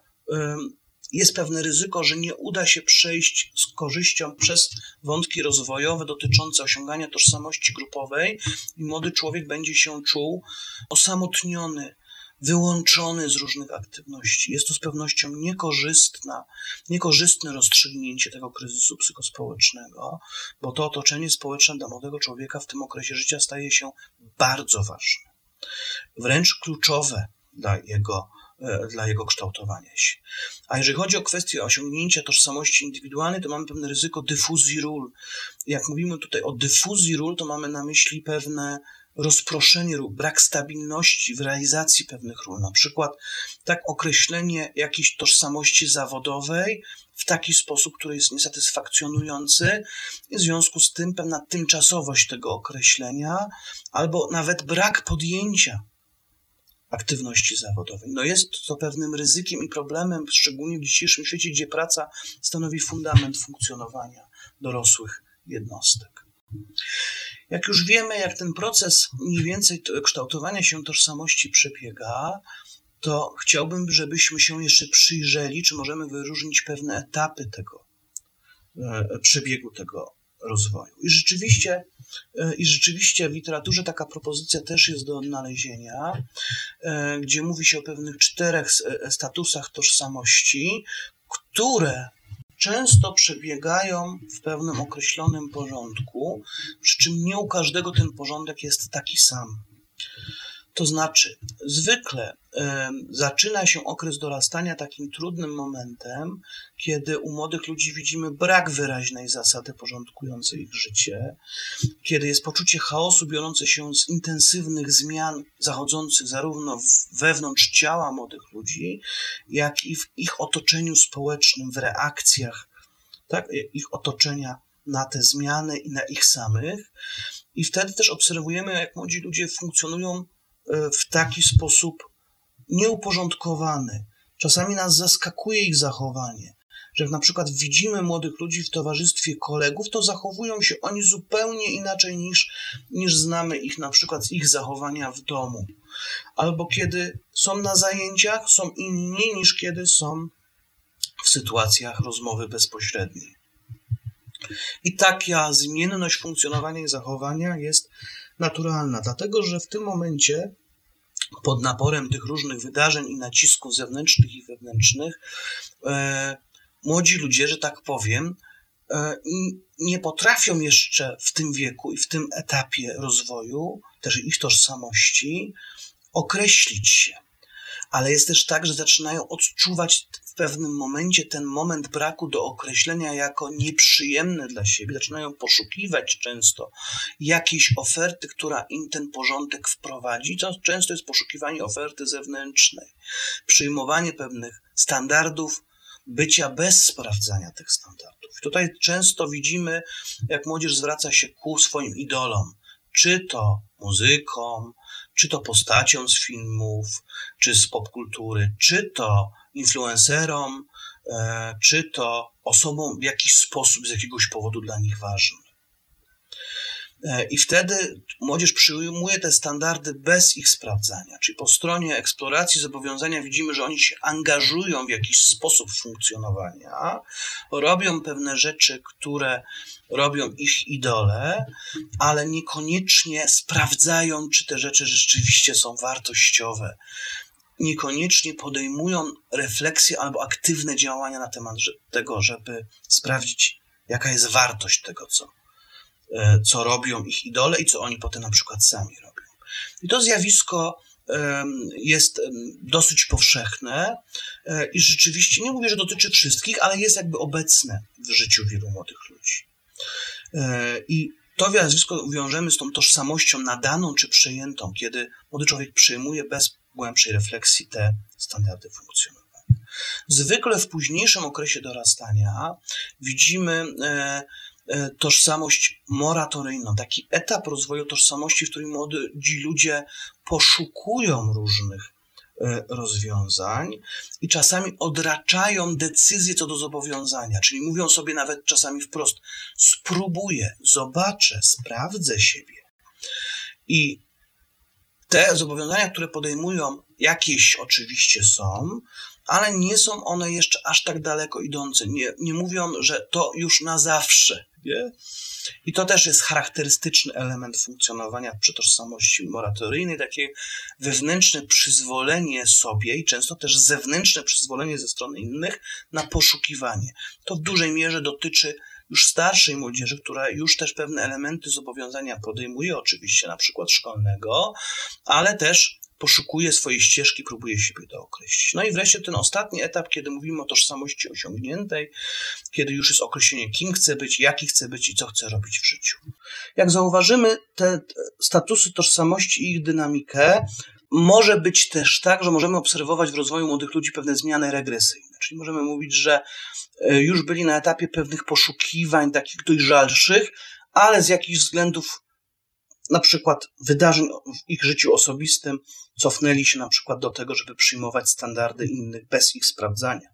[1.11, 4.69] jest pewne ryzyko, że nie uda się przejść z korzyścią przez
[5.03, 8.39] wątki rozwojowe dotyczące osiągania tożsamości grupowej
[8.77, 10.43] i młody człowiek będzie się czuł
[10.89, 11.95] osamotniony,
[12.41, 14.51] wyłączony z różnych aktywności.
[14.51, 16.43] Jest to z pewnością niekorzystna,
[16.89, 20.19] niekorzystne rozstrzygnięcie tego kryzysu psychospołecznego,
[20.61, 23.91] bo to otoczenie społeczne dla młodego człowieka w tym okresie życia staje się
[24.37, 25.31] bardzo ważne,
[26.17, 28.29] wręcz kluczowe dla jego,
[28.91, 30.15] dla jego kształtowania się.
[30.67, 35.11] A jeżeli chodzi o kwestię osiągnięcia tożsamości indywidualnej, to mamy pewne ryzyko dyfuzji ról.
[35.67, 38.79] Jak mówimy tutaj o dyfuzji ról, to mamy na myśli pewne
[39.15, 42.59] rozproszenie ról, brak stabilności w realizacji pewnych ról.
[42.59, 43.11] Na przykład
[43.63, 46.83] tak określenie jakiejś tożsamości zawodowej
[47.15, 49.83] w taki sposób, który jest niesatysfakcjonujący,
[50.31, 53.37] w związku z tym pewna tymczasowość tego określenia,
[53.91, 55.79] albo nawet brak podjęcia
[56.91, 58.09] aktywności zawodowej.
[58.13, 62.09] No jest to pewnym ryzykiem i problemem, szczególnie w dzisiejszym świecie, gdzie praca
[62.41, 64.21] stanowi fundament funkcjonowania
[64.61, 66.25] dorosłych jednostek.
[67.49, 72.39] Jak już wiemy, jak ten proces mniej więcej kształtowania się tożsamości przebiega,
[72.99, 77.85] to chciałbym, żebyśmy się jeszcze przyjrzeli, czy możemy wyróżnić pewne etapy tego
[78.77, 80.93] e, przebiegu tego rozwoju.
[81.03, 81.83] I rzeczywiście,
[82.39, 86.23] e, I rzeczywiście w literaturze taka propozycja też jest do odnalezienia,
[86.81, 88.71] e, gdzie mówi się o pewnych czterech
[89.09, 90.85] statusach tożsamości,
[91.27, 92.09] które
[92.57, 96.43] często przebiegają w pewnym określonym porządku,
[96.81, 99.57] przy czym nie u każdego ten porządek jest taki sam.
[100.73, 102.59] To znaczy, zwykle y,
[103.09, 106.41] zaczyna się okres dorastania takim trudnym momentem,
[106.77, 111.35] kiedy u młodych ludzi widzimy brak wyraźnej zasady porządkującej ich życie,
[112.03, 116.79] kiedy jest poczucie chaosu biorące się z intensywnych zmian zachodzących zarówno
[117.19, 119.01] wewnątrz ciała młodych ludzi,
[119.49, 122.67] jak i w ich otoczeniu społecznym, w reakcjach
[123.27, 124.55] tak, ich otoczenia
[124.85, 126.91] na te zmiany i na ich samych.
[127.55, 130.25] I wtedy też obserwujemy, jak młodzi ludzie funkcjonują
[130.71, 132.03] w taki sposób
[132.69, 134.05] nieuporządkowany.
[134.37, 136.55] Czasami nas zaskakuje ich zachowanie,
[136.95, 142.17] że na przykład widzimy młodych ludzi w towarzystwie kolegów, to zachowują się oni zupełnie inaczej
[142.17, 142.51] niż,
[142.91, 145.65] niż znamy ich na przykład z ich zachowania w domu.
[146.35, 150.27] Albo kiedy są na zajęciach, są inni niż kiedy są
[151.25, 153.35] w sytuacjach rozmowy bezpośredniej.
[154.83, 157.89] I taka zmienność funkcjonowania i zachowania jest
[158.39, 160.55] naturalna, dlatego że w tym momencie
[161.43, 165.19] pod naporem tych różnych wydarzeń i nacisków zewnętrznych i wewnętrznych,
[165.85, 166.37] e,
[166.83, 168.35] młodzi ludzie, że tak powiem,
[168.91, 169.15] e,
[169.79, 175.53] nie potrafią jeszcze w tym wieku i w tym etapie rozwoju, też ich tożsamości,
[176.13, 177.13] określić się.
[177.91, 180.07] Ale jest też tak, że zaczynają odczuwać
[180.41, 186.71] pewnym momencie ten moment braku do określenia jako nieprzyjemny dla siebie, zaczynają poszukiwać często
[187.19, 190.37] jakiejś oferty, która im ten porządek wprowadzi.
[190.37, 192.87] To często jest poszukiwanie oferty zewnętrznej,
[193.45, 195.63] przyjmowanie pewnych standardów
[196.07, 198.31] bycia bez sprawdzania tych standardów.
[198.41, 199.81] Tutaj często widzimy,
[200.29, 202.53] jak młodzież zwraca się ku swoim idolom,
[202.95, 204.73] czy to muzykom,
[205.17, 206.87] czy to postaciom z filmów,
[207.41, 210.65] czy z popkultury, czy to influencerom,
[211.07, 215.41] e, czy to osobom w jakiś sposób, z jakiegoś powodu dla nich ważnym.
[217.03, 221.17] E, I wtedy młodzież przyjmuje te standardy bez ich sprawdzania.
[221.21, 226.99] Czyli po stronie eksploracji zobowiązania widzimy, że oni się angażują w jakiś sposób funkcjonowania,
[227.51, 229.43] robią pewne rzeczy, które
[229.89, 231.45] robią ich idole,
[231.99, 236.77] ale niekoniecznie sprawdzają, czy te rzeczy rzeczywiście są wartościowe.
[237.61, 241.55] Niekoniecznie podejmują refleksję albo aktywne działania na temat
[241.91, 245.27] tego, żeby sprawdzić, jaka jest wartość tego, co
[246.11, 249.23] E, co robią ich idole i co oni potem na przykład sami robią.
[249.81, 250.79] I to zjawisko
[251.77, 252.21] jest
[252.61, 253.95] dosyć powszechne
[254.45, 258.69] e, i rzeczywiście, nie mówię, że dotyczy wszystkich, ale jest jakby obecne w życiu wielu
[258.69, 259.45] młodych ludzi.
[260.33, 266.23] E, I to zjawisko wiążemy z tą tożsamością nadaną czy przejętą, kiedy młody człowiek przyjmuje
[266.23, 269.21] bez głębszej refleksji te standardy funkcjonowania.
[270.07, 272.55] Zwykle w późniejszym okresie dorastania
[273.01, 274.23] widzimy e,
[274.99, 279.83] tożsamość moratoryjną, taki etap rozwoju tożsamości, w którym młodzi ludzie
[280.25, 281.93] poszukują różnych
[282.41, 283.71] e, rozwiązań
[284.21, 289.17] i czasami odraczają decyzje co do zobowiązania, czyli mówią sobie nawet czasami wprost:
[289.57, 292.55] spróbuję, zobaczę, sprawdzę siebie.
[293.67, 293.99] I
[295.11, 298.79] te zobowiązania, które podejmują, jakieś oczywiście są,
[299.27, 301.87] ale nie są one jeszcze aż tak daleko idące.
[301.87, 304.45] Nie, nie mówią, że to już na zawsze.
[304.65, 304.91] Nie?
[305.65, 310.29] I to też jest charakterystyczny element funkcjonowania przy tożsamości moratoryjnej, takie
[310.79, 315.59] wewnętrzne przyzwolenie sobie i często też zewnętrzne przyzwolenie ze strony innych
[315.91, 316.93] na poszukiwanie.
[317.25, 318.55] To w dużej mierze dotyczy
[318.91, 324.53] już starszej młodzieży, która już też pewne elementy zobowiązania podejmuje, oczywiście na przykład szkolnego,
[325.05, 328.53] ale też poszukuje swojej ścieżki, próbuje siebie dookreślić.
[328.53, 331.91] No i wreszcie ten ostatni etap, kiedy mówimy o tożsamości osiągniętej,
[332.51, 335.65] kiedy już jest określenie, kim chce być, jaki chce być i co chce robić w
[335.65, 335.97] życiu.
[336.55, 337.79] Jak zauważymy, te
[338.19, 340.45] statusy tożsamości i ich dynamikę
[340.91, 345.10] może być też tak, że możemy obserwować w rozwoju młodych ludzi pewne zmiany regresyjne.
[345.23, 346.19] Czyli możemy mówić, że
[346.89, 350.31] e, już byli na etapie pewnych poszukiwań takich dojrzalszych,
[350.73, 352.01] ale z jakichś względów
[352.89, 355.57] na przykład wydarzeń w ich życiu osobistym
[355.99, 360.07] cofnęli się na przykład do tego, żeby przyjmować standardy innych bez ich sprawdzania.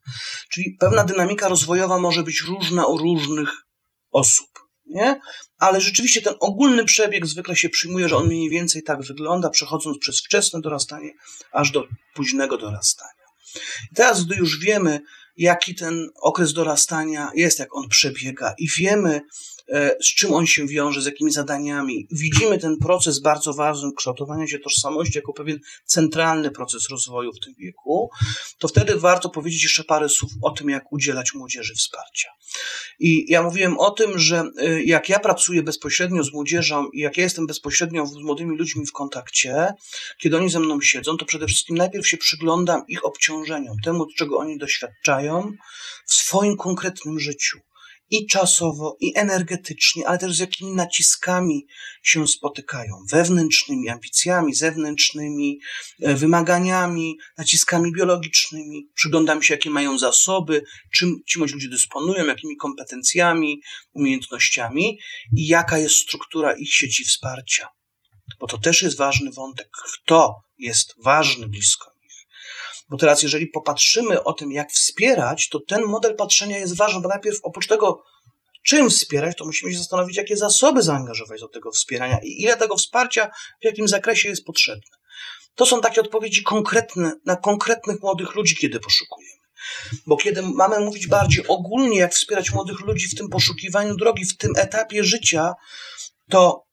[0.50, 3.50] Czyli pewna dynamika rozwojowa może być różna u różnych
[4.12, 4.48] osób.
[4.86, 5.20] Nie?
[5.58, 9.98] Ale rzeczywiście ten ogólny przebieg zwykle się przyjmuje, że on mniej więcej tak wygląda, przechodząc
[10.00, 11.12] przez wczesne dorastanie
[11.52, 13.17] aż do późnego dorastania.
[13.96, 15.02] Teraz, gdy już wiemy,
[15.38, 19.22] jaki ten okres dorastania jest, jak on przebiega i wiemy,
[20.02, 22.08] z czym on się wiąże, z jakimi zadaniami.
[22.12, 27.54] Widzimy ten proces bardzo ważny kształtowania się tożsamości jako pewien centralny proces rozwoju w tym
[27.60, 28.10] wieku,
[28.58, 32.30] to wtedy warto powiedzieć jeszcze parę słów o tym, jak udzielać młodzieży wsparcia.
[33.00, 37.18] I ja mówiłem o tym, że e, jak ja pracuję bezpośrednio z młodzieżą i jak
[37.18, 39.74] ja jestem bezpośrednio z młodymi ludźmi w kontakcie,
[40.20, 44.38] kiedy oni ze mną siedzą, to przede wszystkim najpierw się przyglądam ich obciążeniom, temu, czego
[44.38, 45.52] oni doświadczają
[46.08, 47.60] w swoim konkretnym życiu
[48.10, 51.68] i czasowo, i energetycznie, ale też z jakimi naciskami
[52.04, 52.94] się spotykają.
[53.12, 55.60] Wewnętrznymi ambicjami, zewnętrznymi
[56.02, 58.90] e, wymaganiami, naciskami biologicznymi.
[58.94, 63.62] Przyglądam się, jakie mają zasoby, czym ci młodzi ludzie dysponują, jakimi kompetencjami,
[63.94, 65.00] umiejętnościami
[65.38, 67.68] i jaka jest struktura ich sieci wsparcia.
[68.40, 69.70] Bo to też jest ważny wątek.
[69.94, 71.97] Kto jest ważny blisko
[72.90, 77.10] bo teraz, jeżeli popatrzymy o tym, jak wspierać, to ten model patrzenia jest ważny, bo
[77.10, 78.04] najpierw oprócz tego,
[78.64, 82.76] czym wspierać, to musimy się zastanowić, jakie zasoby zaangażować do tego wspierania i ile tego
[82.76, 84.98] wsparcia w jakim zakresie jest potrzebne.
[85.56, 89.38] To są takie odpowiedzi konkretne na konkretnych młodych ludzi, kiedy poszukujemy.
[90.08, 94.38] Bo kiedy mamy mówić bardziej ogólnie, jak wspierać młodych ludzi w tym poszukiwaniu drogi, w
[94.38, 95.54] tym etapie życia,
[96.30, 96.64] to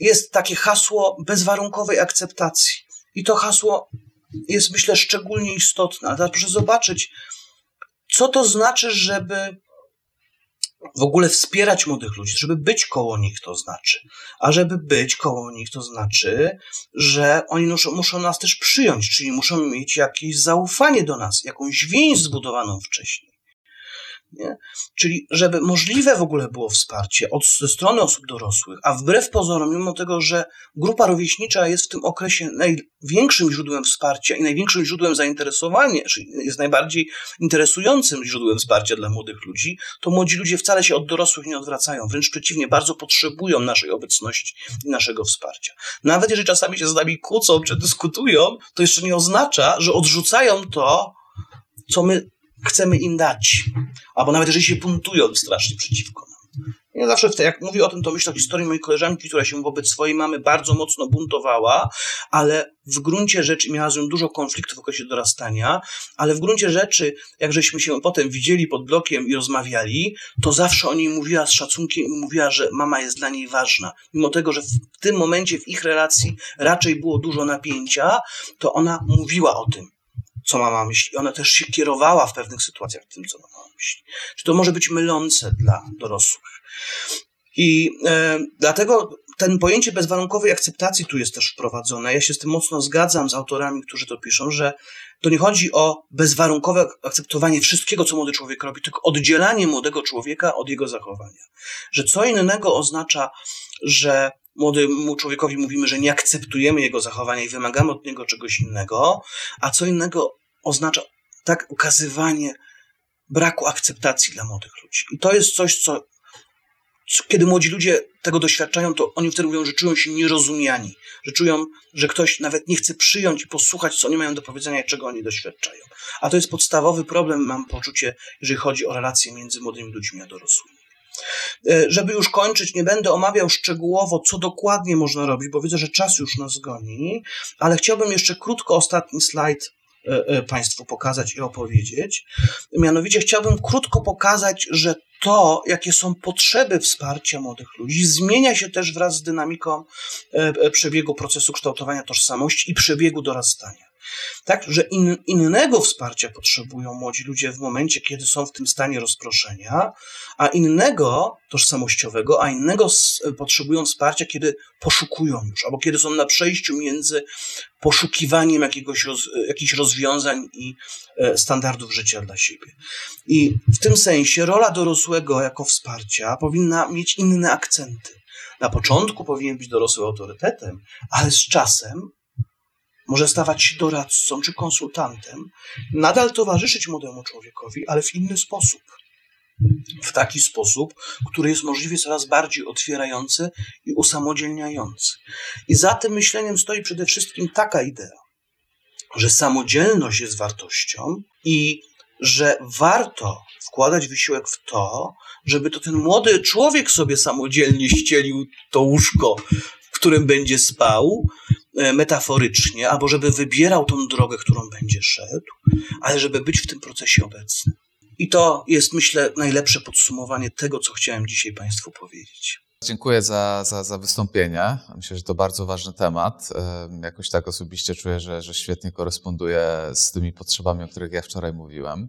[0.00, 2.74] jest takie hasło bezwarunkowej akceptacji.
[3.14, 3.90] I to hasło
[4.48, 6.16] jest myślę szczególnie istotna.
[6.16, 7.10] Proszę zobaczyć,
[8.12, 9.56] co to znaczy, żeby
[10.98, 13.98] w ogóle wspierać młodych ludzi, żeby być koło nich to znaczy.
[14.40, 16.58] A żeby być koło nich to znaczy,
[16.94, 21.86] że oni muszą, muszą nas też przyjąć, czyli muszą mieć jakieś zaufanie do nas, jakąś
[21.86, 23.37] więź zbudowaną wcześniej.
[24.32, 24.56] Nie?
[24.94, 29.70] Czyli żeby możliwe w ogóle było wsparcie od, ze strony osób dorosłych, a wbrew pozorom,
[29.70, 30.44] mimo tego, że
[30.76, 36.58] grupa rówieśnicza jest w tym okresie największym źródłem wsparcia i największym źródłem zainteresowania, czyli jest
[36.58, 37.08] najbardziej
[37.40, 42.06] interesującym źródłem wsparcia dla młodych ludzi, to młodzi ludzie wcale się od dorosłych nie odwracają,
[42.06, 44.54] wręcz przeciwnie, bardzo potrzebują naszej obecności
[44.86, 45.72] i naszego wsparcia.
[46.04, 50.64] Nawet jeżeli czasami się z nami kłócą czy dyskutują, to jeszcze nie oznacza, że odrzucają
[50.64, 51.12] to,
[51.90, 52.28] co my
[52.64, 53.64] chcemy im dać.
[54.14, 56.38] Albo nawet jeżeli się buntują strasznie przeciwko nam.
[56.94, 59.88] Ja zawsze, jak mówię o tym, to myślę o historii mojej koleżanki, która się wobec
[59.88, 61.88] swojej mamy bardzo mocno buntowała,
[62.30, 65.80] ale w gruncie rzeczy miała z nią dużo konfliktów w okresie dorastania,
[66.16, 70.88] ale w gruncie rzeczy, jak żeśmy się potem widzieli pod blokiem i rozmawiali, to zawsze
[70.88, 73.92] o niej mówiła z szacunkiem i mówiła, że mama jest dla niej ważna.
[74.14, 78.18] Mimo tego, że w tym momencie w ich relacji raczej było dużo napięcia,
[78.58, 79.97] to ona mówiła o tym
[80.48, 81.16] co ma na myśli.
[81.16, 84.02] Ona też się kierowała w pewnych sytuacjach tym, co ma na myśli.
[84.36, 86.62] Czy to może być mylące dla dorosłych.
[87.56, 92.14] I e, dlatego ten pojęcie bezwarunkowej akceptacji tu jest też wprowadzone.
[92.14, 94.72] Ja się z tym mocno zgadzam z autorami, którzy to piszą, że
[95.20, 100.54] to nie chodzi o bezwarunkowe akceptowanie wszystkiego, co młody człowiek robi, tylko oddzielanie młodego człowieka
[100.54, 101.42] od jego zachowania.
[101.92, 103.30] Że co innego oznacza,
[103.82, 109.20] że młodemu człowiekowi mówimy, że nie akceptujemy jego zachowania i wymagamy od niego czegoś innego,
[109.60, 111.02] a co innego oznacza
[111.44, 112.54] tak ukazywanie
[113.28, 115.04] braku akceptacji dla młodych ludzi.
[115.12, 116.04] I to jest coś, co,
[117.28, 121.66] kiedy młodzi ludzie tego doświadczają, to oni wtedy mówią, że czują się nierozumiani, że czują,
[121.94, 125.06] że ktoś nawet nie chce przyjąć i posłuchać, co oni mają do powiedzenia i czego
[125.06, 125.82] oni doświadczają.
[126.20, 130.26] A to jest podstawowy problem, mam poczucie, jeżeli chodzi o relacje między młodymi ludźmi a
[130.26, 130.77] dorosłymi.
[131.70, 135.88] E, żeby już kończyć, nie będę omawiał szczegółowo, co dokładnie można robić, bo widzę, że
[135.88, 137.22] czas już nas goni,
[137.58, 139.72] ale chciałbym jeszcze krótko ostatni slajd
[140.08, 142.24] e, e, Państwu pokazać i opowiedzieć.
[142.78, 148.94] Mianowicie chciałbym krótko pokazać, że to, jakie są potrzeby wsparcia młodych ludzi, zmienia się też
[148.94, 149.84] wraz z dynamiką
[150.72, 153.87] przebiegu procesu kształtowania tożsamości i przebiegu dorastania.
[154.44, 159.00] Tak, że in, innego wsparcia potrzebują młodzi ludzie w momencie, kiedy są w tym stanie
[159.00, 159.92] rozproszenia,
[160.38, 162.86] a innego tożsamościowego, a innego
[163.38, 167.24] potrzebują wsparcia, kiedy poszukują już, albo kiedy są na przejściu między
[167.80, 170.74] poszukiwaniem jakiegoś roz, jakichś rozwiązań i
[171.16, 172.72] e, standardów życia dla siebie.
[173.26, 178.18] I w tym sensie rola dorosłego jako wsparcia powinna mieć inne akcenty.
[178.60, 182.10] Na początku powinien być dorosły autorytetem, ale z czasem
[183.08, 185.50] może stawać się doradcą czy konsultantem,
[185.92, 188.82] nadal towarzyszyć młodemu człowiekowi, ale w inny sposób.
[190.02, 190.94] W taki sposób,
[191.30, 193.50] który jest możliwie coraz bardziej otwierający
[193.86, 195.12] i usamodzielniający.
[195.68, 198.18] I za tym myśleniem stoi przede wszystkim taka idea,
[199.16, 201.82] że samodzielność jest wartością i
[202.20, 205.14] że warto wkładać wysiłek w to,
[205.46, 209.36] żeby to ten młody człowiek sobie samodzielnie ścielił to łóżko,
[209.80, 211.26] w którym będzie spał,
[211.74, 215.46] metaforycznie, albo żeby wybierał tą drogę, którą będzie szedł,
[216.02, 217.72] ale żeby być w tym procesie obecny.
[218.18, 222.60] I to jest, myślę, najlepsze podsumowanie tego, co chciałem dzisiaj Państwu powiedzieć.
[222.84, 224.78] Dziękuję za, za, za wystąpienie.
[224.96, 226.48] Myślę, że to bardzo ważny temat.
[227.02, 229.62] Jakoś tak osobiście czuję, że, że świetnie koresponduje
[229.94, 232.08] z tymi potrzebami, o których ja wczoraj mówiłem.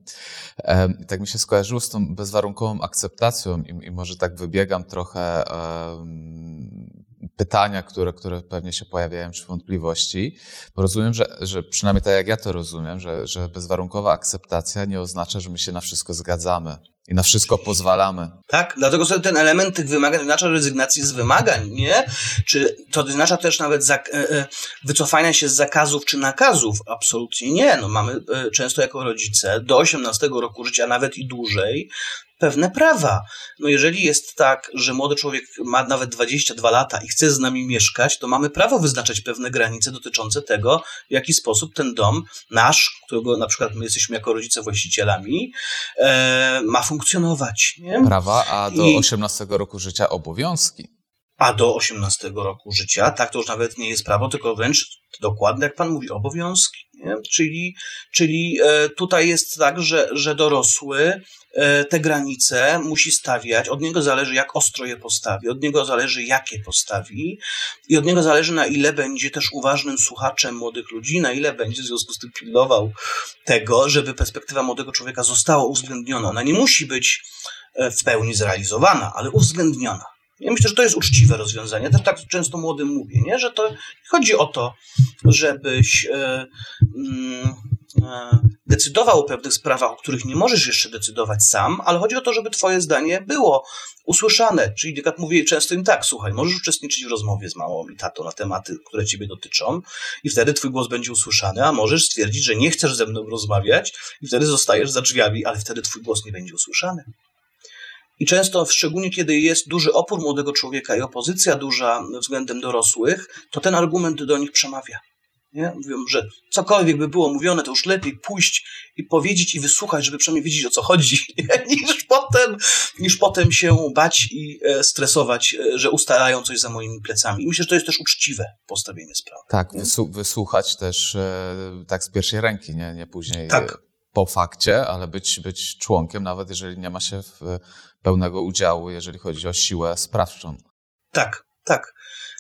[1.02, 5.44] I tak mi się skojarzyło z tą bezwarunkową akceptacją i, i może tak wybiegam trochę
[7.36, 10.38] pytania, które, które pewnie się pojawiają, czy wątpliwości.
[10.76, 15.02] Bo rozumiem, że, że przynajmniej tak jak ja to rozumiem, że, że bezwarunkowa akceptacja nie
[15.02, 16.78] oznacza, że my się na wszystko zgadzamy
[17.10, 18.30] i na wszystko pozwalamy.
[18.48, 22.06] Tak, dlatego sobie ten element tych wymagań oznacza rezygnacji z wymagań, nie?
[22.46, 24.48] Czy to oznacza też nawet e, e,
[24.84, 26.78] wycofania się z zakazów czy nakazów?
[26.88, 27.78] Absolutnie nie.
[27.78, 31.90] No mamy e, często jako rodzice do 18 roku życia, nawet i dłużej,
[32.40, 33.22] pewne prawa.
[33.60, 37.68] No jeżeli jest tak, że młody człowiek ma nawet 22 lata i chce z nami
[37.68, 43.02] mieszkać, to mamy prawo wyznaczać pewne granice dotyczące tego, w jaki sposób ten dom nasz,
[43.06, 45.52] którego na przykład my jesteśmy jako rodzice właścicielami,
[46.66, 46.99] ma funkcjonować.
[47.80, 48.04] Nie?
[48.06, 48.98] Prawa, a do I...
[48.98, 51.00] 18 roku życia obowiązki
[51.40, 54.86] a do 18 roku życia, tak to już nawet nie jest prawo, tylko wręcz
[55.22, 56.80] dokładnie, jak pan mówi, obowiązki.
[56.94, 57.16] Nie?
[57.32, 57.76] Czyli,
[58.14, 61.22] czyli e, tutaj jest tak, że, że dorosły
[61.90, 66.60] te granice musi stawiać, od niego zależy, jak ostro je postawi, od niego zależy, jakie
[66.60, 67.40] postawi,
[67.88, 71.82] i od niego zależy, na ile będzie też uważnym słuchaczem młodych ludzi, na ile będzie
[71.82, 72.92] w związku z tym pilnował
[73.46, 76.30] tego, żeby perspektywa młodego człowieka została uwzględniona.
[76.30, 77.24] Ona nie musi być
[77.76, 80.06] e, w pełni zrealizowana, ale uwzględniona.
[80.40, 81.90] Ja myślę, że to jest uczciwe rozwiązanie.
[81.90, 83.40] Też tak często młodym mówię, nie?
[83.40, 83.74] że to
[84.10, 84.74] chodzi o to,
[85.26, 86.46] żebyś e,
[86.96, 87.79] mm, e,
[88.68, 92.34] decydował o pewnych sprawach, o których nie możesz jeszcze decydować sam, ale chodzi o to,
[92.34, 93.66] żeby twoje zdanie było
[94.06, 94.74] usłyszane.
[94.74, 98.24] Czyli jak mówię często im tak, słuchaj, możesz uczestniczyć w rozmowie z mamą i tatą
[98.24, 99.82] na tematy, które ciebie dotyczą
[100.24, 103.94] i wtedy twój głos będzie usłyszany, a możesz stwierdzić, że nie chcesz ze mną rozmawiać
[104.22, 107.04] i wtedy zostajesz za drzwiami, ale wtedy twój głos nie będzie usłyszany.
[108.20, 113.62] I często, szczególnie kiedy jest duży opór młodego człowieka i opozycja duża względem dorosłych, to
[113.62, 115.00] ten argument do nich przemawia.
[115.54, 115.74] Nie?
[115.76, 120.18] Mówią, że cokolwiek by było mówione, to już lepiej pójść i powiedzieć i wysłuchać, żeby
[120.18, 121.20] przynajmniej wiedzieć o co chodzi,
[121.70, 122.58] niż potem,
[123.00, 127.44] niż potem się bać i e, stresować, e, że ustalają coś za moimi plecami.
[127.44, 129.44] I myślę, że to jest też uczciwe postawienie sprawy.
[129.50, 129.70] Tak,
[130.10, 133.78] wysłuchać też e, tak z pierwszej ręki, nie, nie później tak.
[134.14, 137.22] po fakcie, ale być, być członkiem, nawet jeżeli nie ma się
[138.02, 140.58] pełnego udziału, jeżeli chodzi o siłę sprawczą.
[141.12, 141.94] Tak, tak.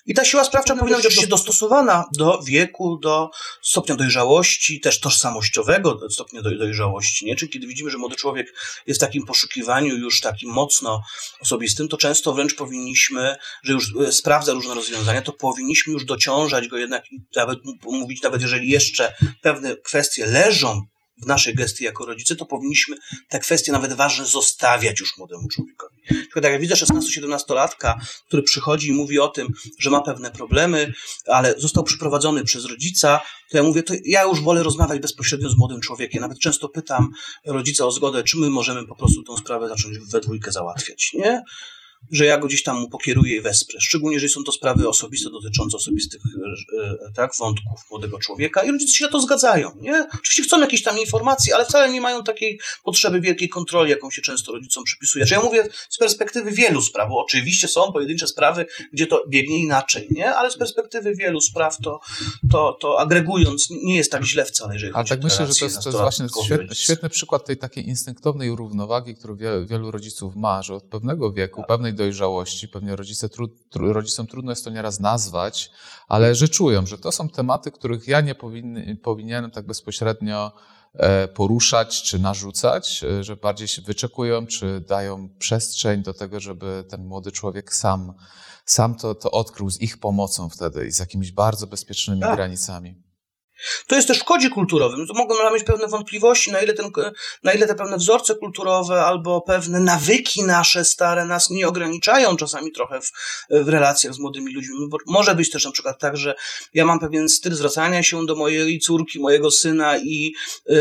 [0.09, 3.29] I ta siła sprawcza powinna być oczywiście dostosowana do wieku, do
[3.61, 7.25] stopnia dojrzałości, też tożsamościowego stopnia dojrzałości.
[7.25, 7.35] Nie?
[7.35, 8.53] Czyli kiedy widzimy, że młody człowiek
[8.87, 11.01] jest w takim poszukiwaniu już takim mocno
[11.41, 16.67] osobistym, to często wręcz powinniśmy, że już e, sprawdza różne rozwiązania, to powinniśmy już dociążać
[16.67, 20.81] go jednak i nawet mówić, nawet jeżeli jeszcze pewne kwestie leżą
[21.21, 22.95] w naszej gestii jako rodzice, to powinniśmy
[23.29, 25.95] te kwestie nawet ważne zostawiać już młodemu człowiekowi.
[26.07, 27.93] Tylko tak jak widzę 16-17-latka,
[28.27, 29.47] który przychodzi i mówi o tym,
[29.79, 30.93] że ma pewne problemy,
[31.27, 35.57] ale został przyprowadzony przez rodzica, to ja mówię, to ja już wolę rozmawiać bezpośrednio z
[35.57, 36.21] młodym człowiekiem.
[36.21, 37.09] Nawet często pytam
[37.45, 41.43] rodzica o zgodę, czy my możemy po prostu tę sprawę zacząć we dwójkę załatwiać, nie?
[42.11, 43.79] Że ja go gdzieś tam mu pokieruję i wesprę.
[43.81, 48.71] Szczególnie, jeżeli są to sprawy osobiste, dotyczące osobistych e, e, tak, wątków młodego człowieka i
[48.71, 49.71] rodzice się na to zgadzają.
[49.81, 50.07] Nie?
[50.13, 54.21] Oczywiście chcą jakieś tam informacji, ale wcale nie mają takiej potrzeby wielkiej kontroli, jaką się
[54.21, 55.25] często rodzicom przypisuje.
[55.25, 59.59] Czy ja mówię z perspektywy wielu spraw, bo oczywiście są pojedyncze sprawy, gdzie to biegnie
[59.59, 60.35] inaczej, nie?
[60.35, 61.99] ale z perspektywy wielu spraw to,
[62.51, 65.83] to, to agregując nie jest tak źle wcale, jeżeli Ale tak myślę, że to jest,
[65.83, 70.75] to jest właśnie świetny, świetny, przykład tej takiej instynktownej równowagi, którą wielu rodziców ma, że
[70.75, 75.71] od pewnego wieku, pewnej dojrzałości, pewnie rodzice tru, tru, rodzicom trudno jest to nieraz nazwać,
[76.07, 78.35] ale że czują, że to są tematy, których ja nie
[79.03, 80.51] powinienem tak bezpośrednio
[80.93, 86.83] e, poruszać czy narzucać, e, że bardziej się wyczekują, czy dają przestrzeń do tego, żeby
[86.89, 88.13] ten młody człowiek sam,
[88.65, 92.35] sam to, to odkrył z ich pomocą wtedy i z jakimiś bardzo bezpiecznymi tak.
[92.35, 93.08] granicami.
[93.87, 95.07] To jest też w kodzie kulturowym.
[95.07, 96.91] To mogą mieć pewne wątpliwości, na ile, ten,
[97.43, 102.71] na ile te pewne wzorce kulturowe albo pewne nawyki nasze stare nas nie ograniczają czasami
[102.71, 103.11] trochę w,
[103.49, 104.75] w relacjach z młodymi ludźmi.
[104.89, 106.35] Bo może być też na przykład tak, że
[106.73, 110.33] ja mam pewien styl zwracania się do mojej córki, mojego syna i
[110.69, 110.75] y,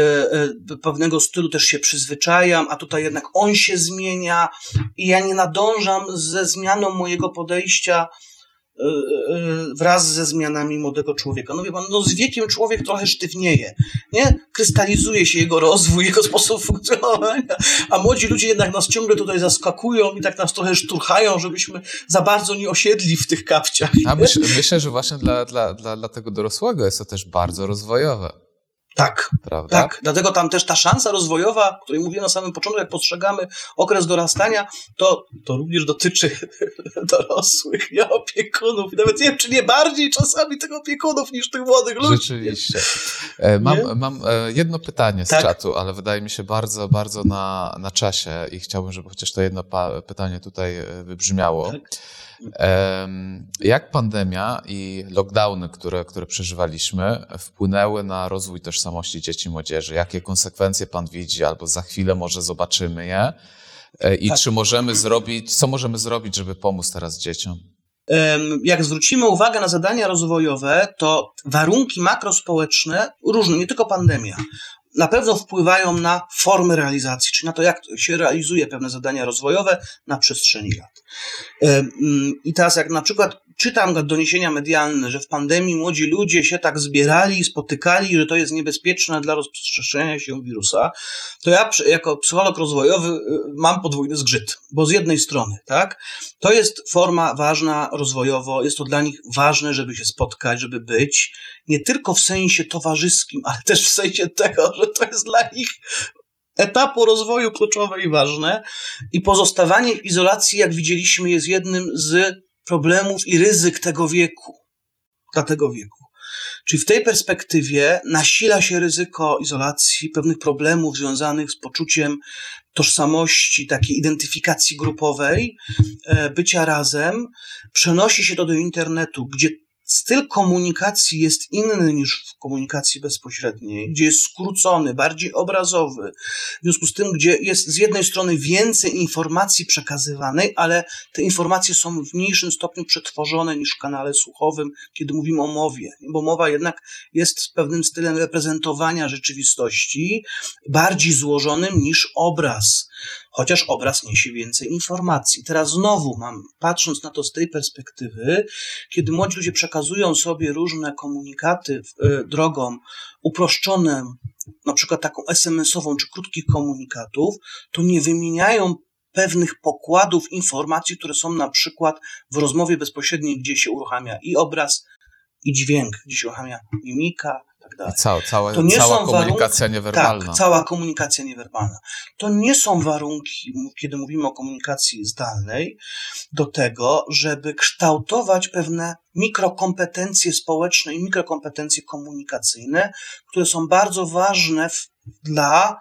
[0.72, 4.49] y, pewnego stylu też się przyzwyczajam, a tutaj jednak on się zmienia
[4.97, 8.09] i ja nie nadążam ze zmianą mojego podejścia
[9.79, 11.55] wraz ze zmianami młodego człowieka.
[11.57, 13.74] No wie pan, no z wiekiem człowiek trochę sztywnieje,
[14.12, 14.35] nie?
[14.53, 17.57] Krystalizuje się jego rozwój, jego sposób funkcjonowania,
[17.91, 22.22] a młodzi ludzie jednak nas ciągle tutaj zaskakują i tak nas trochę szturchają, żebyśmy za
[22.22, 23.91] bardzo nie osiedli w tych kapciach.
[24.07, 27.66] A myśl, myślę, że właśnie dla, dla, dla, dla tego dorosłego jest to też bardzo
[27.66, 28.48] rozwojowe.
[28.95, 29.82] Tak, Prawda?
[29.82, 30.01] tak.
[30.03, 34.07] Dlatego tam też ta szansa rozwojowa, o której mówiłem na samym początku, jak postrzegamy okres
[34.07, 34.66] dorastania,
[34.97, 36.36] to, to również dotyczy
[37.12, 38.93] dorosłych, nie opiekunów.
[38.93, 42.22] Nawet nie wiem, czy nie bardziej czasami tych opiekunów niż tych młodych ludzi.
[42.22, 42.78] Rzeczywiście.
[43.39, 45.43] E, mam, mam e, jedno pytanie z tak?
[45.43, 49.43] czatu, ale wydaje mi się bardzo, bardzo na, na czasie i chciałbym, żeby chociaż to
[49.43, 49.64] jedno
[50.07, 51.72] pytanie tutaj e, wybrzmiało.
[51.72, 51.80] Tak?
[53.61, 59.95] Jak pandemia i lockdowny, które, które przeżywaliśmy, wpłynęły na rozwój tożsamości dzieci i młodzieży?
[59.95, 63.32] Jakie konsekwencje Pan widzi, albo za chwilę może zobaczymy je?
[64.01, 64.39] E, I tak.
[64.39, 67.59] czy możemy zrobić, co możemy zrobić, żeby pomóc teraz dzieciom?
[68.64, 74.36] Jak zwrócimy uwagę na zadania rozwojowe, to warunki makrospołeczne różne, nie tylko pandemia,
[74.99, 79.79] na pewno wpływają na formy realizacji, czyli na to, jak się realizuje pewne zadania rozwojowe
[80.07, 81.03] na przestrzeni lat.
[81.63, 86.59] Mm, I teraz, jak na przykład czytam doniesienia medialne, że w pandemii młodzi ludzie się
[86.59, 90.91] tak zbierali i spotykali, że to jest niebezpieczne dla rozprzestrzeniania się wirusa,
[91.45, 93.21] to ja jako psycholog rozwojowy y,
[93.57, 96.01] mam podwójny zgrzyt, bo z jednej strony, tak,
[96.39, 101.33] to jest forma ważna rozwojowo, jest to dla nich ważne, żeby się spotkać, żeby być,
[101.69, 105.69] nie tylko w sensie towarzyskim, ale też w sensie tego, że to jest dla nich
[106.59, 108.63] etapu rozwoju kluczowe i ważne.
[109.13, 112.35] I pozostawanie w izolacji, jak widzieliśmy, jest jednym z
[112.69, 114.53] problemów i ryzyk tego wieku.
[115.35, 116.05] Dla tego wieku.
[116.66, 122.19] Czyli w tej perspektywie nasila się ryzyko izolacji, pewnych problemów związanych z poczuciem
[122.75, 125.57] tożsamości, takiej identyfikacji grupowej,
[126.07, 127.27] e, bycia razem.
[127.73, 129.49] Przenosi się to do internetu, gdzie
[129.89, 136.12] styl komunikacji jest inny niż w komunikacji bezpośredniej, gdzie jest skrócony, bardziej obrazowy.
[136.61, 141.74] W związku z tym, gdzie jest z jednej strony więcej informacji przekazywanej, ale te informacje
[141.74, 146.49] są w mniejszym stopniu przetworzone niż w kanale słuchowym, kiedy mówimy o mowie, bo mowa
[146.49, 146.82] jednak
[147.12, 150.24] jest pewnym stylem reprezentowania rzeczywistości,
[150.68, 152.89] bardziej złożonym niż obraz
[153.39, 155.45] chociaż obraz niesie więcej informacji.
[155.45, 158.47] Teraz znowu mam, patrząc na to z tej perspektywy,
[158.93, 162.78] kiedy młodzi ludzie przekazują sobie różne komunikaty e, drogą
[163.22, 164.12] uproszczoną,
[164.66, 167.34] na przykład taką SMS-ową czy krótkich komunikatów,
[167.72, 168.74] to nie wymieniają
[169.12, 172.01] pewnych pokładów informacji, które są na przykład
[172.32, 174.84] w rozmowie bezpośredniej, gdzie się uruchamia i obraz,
[175.45, 177.93] i dźwięk, gdzie się uruchamia mimika, tak dalej.
[177.95, 180.27] I cała, cała, cała komunikacja warunki, niewerbalna.
[180.27, 181.79] Tak, cała komunikacja niewerbalna.
[182.17, 185.79] To nie są warunki, kiedy mówimy o komunikacji zdalnej,
[186.33, 192.93] do tego, żeby kształtować pewne mikrokompetencje społeczne i mikrokompetencje komunikacyjne,
[193.31, 194.89] które są bardzo ważne w,
[195.23, 195.79] dla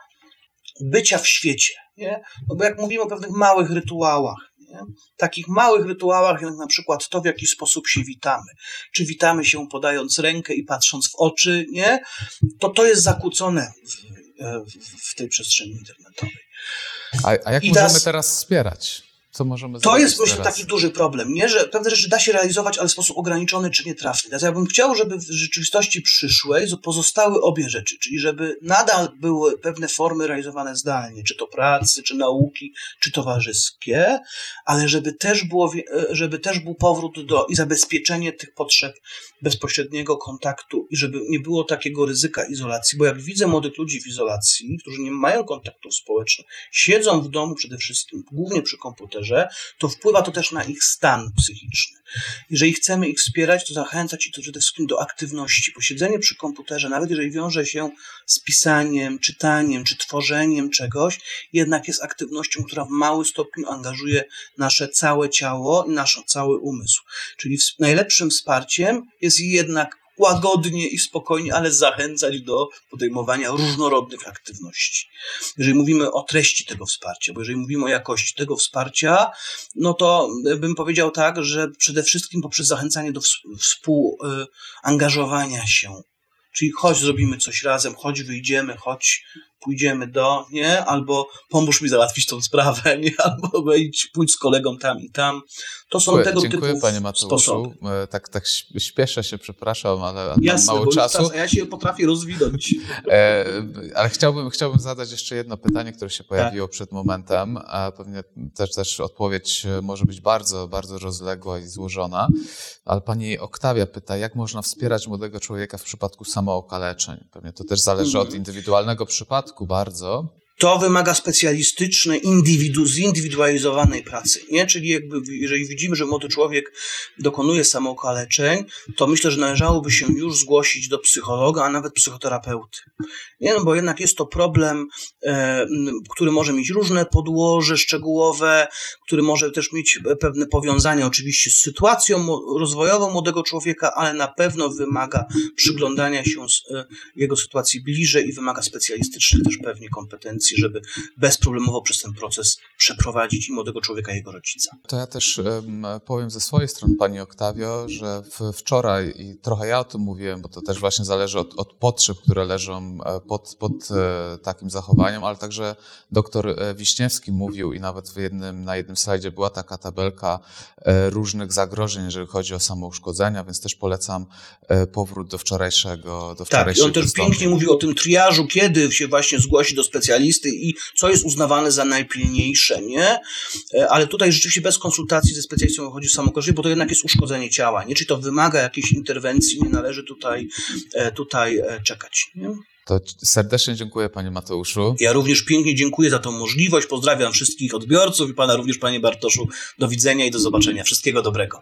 [0.82, 1.74] bycia w świecie.
[1.98, 2.24] Nie?
[2.48, 4.80] No bo jak mówimy o pewnych małych rytuałach, nie?
[5.18, 8.52] Takich małych rytuałach, jak na przykład to, w jaki sposób się witamy.
[8.94, 12.00] Czy witamy się podając rękę i patrząc w oczy, nie?
[12.60, 13.96] To to jest zakłócone w,
[14.72, 16.48] w, w tej przestrzeni internetowej.
[17.24, 19.07] A, a jak I możemy teraz wspierać?
[19.38, 20.56] Co możemy To jest, myślę, teraz?
[20.56, 21.50] taki duży problem, nie?
[21.50, 24.32] Że pewne rzeczy da się realizować, ale w sposób ograniczony czy nietrafny.
[24.32, 29.58] Więc ja bym chciał, żeby w rzeczywistości przyszłej pozostały obie rzeczy, czyli żeby nadal były
[29.58, 34.20] pewne formy realizowane zdalnie, czy to pracy, czy nauki, czy towarzyskie,
[34.66, 38.94] ale żeby też, było, e, żeby też był powrót do i zabezpieczenie tych potrzeb
[39.42, 44.08] bezpośredniego kontaktu i żeby nie było takiego ryzyka izolacji, bo jak widzę młodych ludzi w
[44.08, 49.27] izolacji, którzy nie mają kontaktów społecznych, siedzą w domu przede wszystkim, głównie przy komputerze,
[49.78, 51.98] to wpływa to też na ich stan psychiczny.
[52.50, 55.72] Jeżeli chcemy ich wspierać, to zachęcać ich to przede wszystkim do aktywności.
[55.72, 57.92] Posiedzenie przy komputerze, nawet jeżeli wiąże się
[58.26, 61.20] z pisaniem, czytaniem czy tworzeniem czegoś,
[61.54, 64.24] jednak jest aktywnością, która w małym stopniu angażuje
[64.58, 67.02] nasze całe ciało i nasz cały umysł.
[67.38, 75.08] Czyli najlepszym wsparciem jest jednak łagodnie i spokojnie, ale zachęcać do podejmowania różnorodnych aktywności.
[75.58, 79.32] Jeżeli mówimy o treści tego wsparcia, bo jeżeli mówimy o jakości tego wsparcia,
[79.76, 83.22] no to bym powiedział tak, że przede wszystkim poprzez zachęcanie do
[83.60, 86.02] współangażowania się.
[86.54, 89.24] Czyli chodź, zrobimy coś razem, chodź, wyjdziemy, chodź,
[89.72, 90.86] pójdziemy do, nie?
[90.86, 93.12] Albo pomóż mi załatwić tą sprawę, nie?
[93.26, 95.42] Albo wejdź, pójdź z kolegą tam i tam.
[95.90, 97.28] To są Dziękuję, tego dziękuję typu panie Mateuszu.
[97.28, 97.76] sposoby.
[98.04, 101.18] E, Tak, tak śp- śpieszę się, przepraszam, ale Jasne, mało czasu.
[101.18, 102.76] czas, a ja się potrafię rozwinąć.
[103.12, 103.46] E,
[103.96, 106.28] ale chciałbym, chciałbym zadać jeszcze jedno pytanie, które się Tak.
[106.28, 108.24] pojawiło przed momentem, a pewnie
[108.56, 112.28] też, też odpowiedź może być bardzo, bardzo rozległa i złożona,
[112.86, 117.28] ale pani Oktawia pyta, jak można wspierać młodego człowieka w przypadku samookaleczeń?
[117.32, 118.28] Pewnie to też zależy Mhm.
[118.28, 120.26] od indywidualnego przypadku bardzo.
[120.58, 124.66] To wymaga specjalistycznej, indywidu, zindywidualizowanej pracy, nie?
[124.66, 126.74] Czyli jakby, jeżeli widzimy, że młody człowiek
[127.20, 132.80] dokonuje samookaleczeń, to myślę, że należałoby się już zgłosić do psychologa, a nawet psychoterapeuty.
[133.42, 134.88] Nie, no bo jednak jest to problem,
[135.24, 135.68] e,
[136.10, 138.68] który może mieć różne podłoże szczegółowe,
[139.06, 142.28] który może też mieć pewne powiązanie oczywiście z sytuacją
[142.60, 146.86] rozwojową młodego człowieka, ale na pewno wymaga przyglądania się z, e,
[147.16, 150.82] jego sytuacji bliżej i wymaga specjalistycznych też pewnie kompetencji, żeby
[151.18, 154.72] bezproblemowo przez ten proces przeprowadzić i młodego człowieka, i jego rodzica.
[154.88, 159.68] To ja też em, powiem ze swojej strony, Pani Oktawio, że w, wczoraj, i trochę
[159.68, 163.20] ja o tym mówiłem, bo to też właśnie zależy od, od potrzeb, które leżą e,
[163.20, 165.76] pod, pod e, takim zachowaniem, ale także
[166.12, 170.40] doktor e, Wiśniewski mówił i nawet w jednym, na jednym slajdzie była taka tabelka
[171.10, 174.26] różnych zagrożeń, jeżeli chodzi o samouszkodzenia, więc też polecam
[174.94, 179.08] powrót do wczorajszego do Tak, i on też pięknie mówił o tym triażu, kiedy się
[179.08, 183.20] właśnie zgłosi do specjalisty i co jest uznawane za najpilniejsze, nie?
[183.74, 187.06] E, Ale tutaj rzeczywiście bez konsultacji ze specjalistą chodzi o samokorzyść, bo to jednak jest
[187.06, 187.96] uszkodzenie ciała, nie?
[187.96, 190.48] Czyli to wymaga jakiejś interwencji, nie należy tutaj,
[190.94, 192.50] e, tutaj e, czekać, nie?
[192.88, 194.96] To serdecznie dziękuję Panie Mateuszu.
[195.00, 199.48] Ja również pięknie dziękuję za tą możliwość, pozdrawiam wszystkich odbiorców i Pana również, Panie Bartoszu.
[199.80, 200.84] Do widzenia i do zobaczenia.
[200.84, 201.62] Wszystkiego dobrego.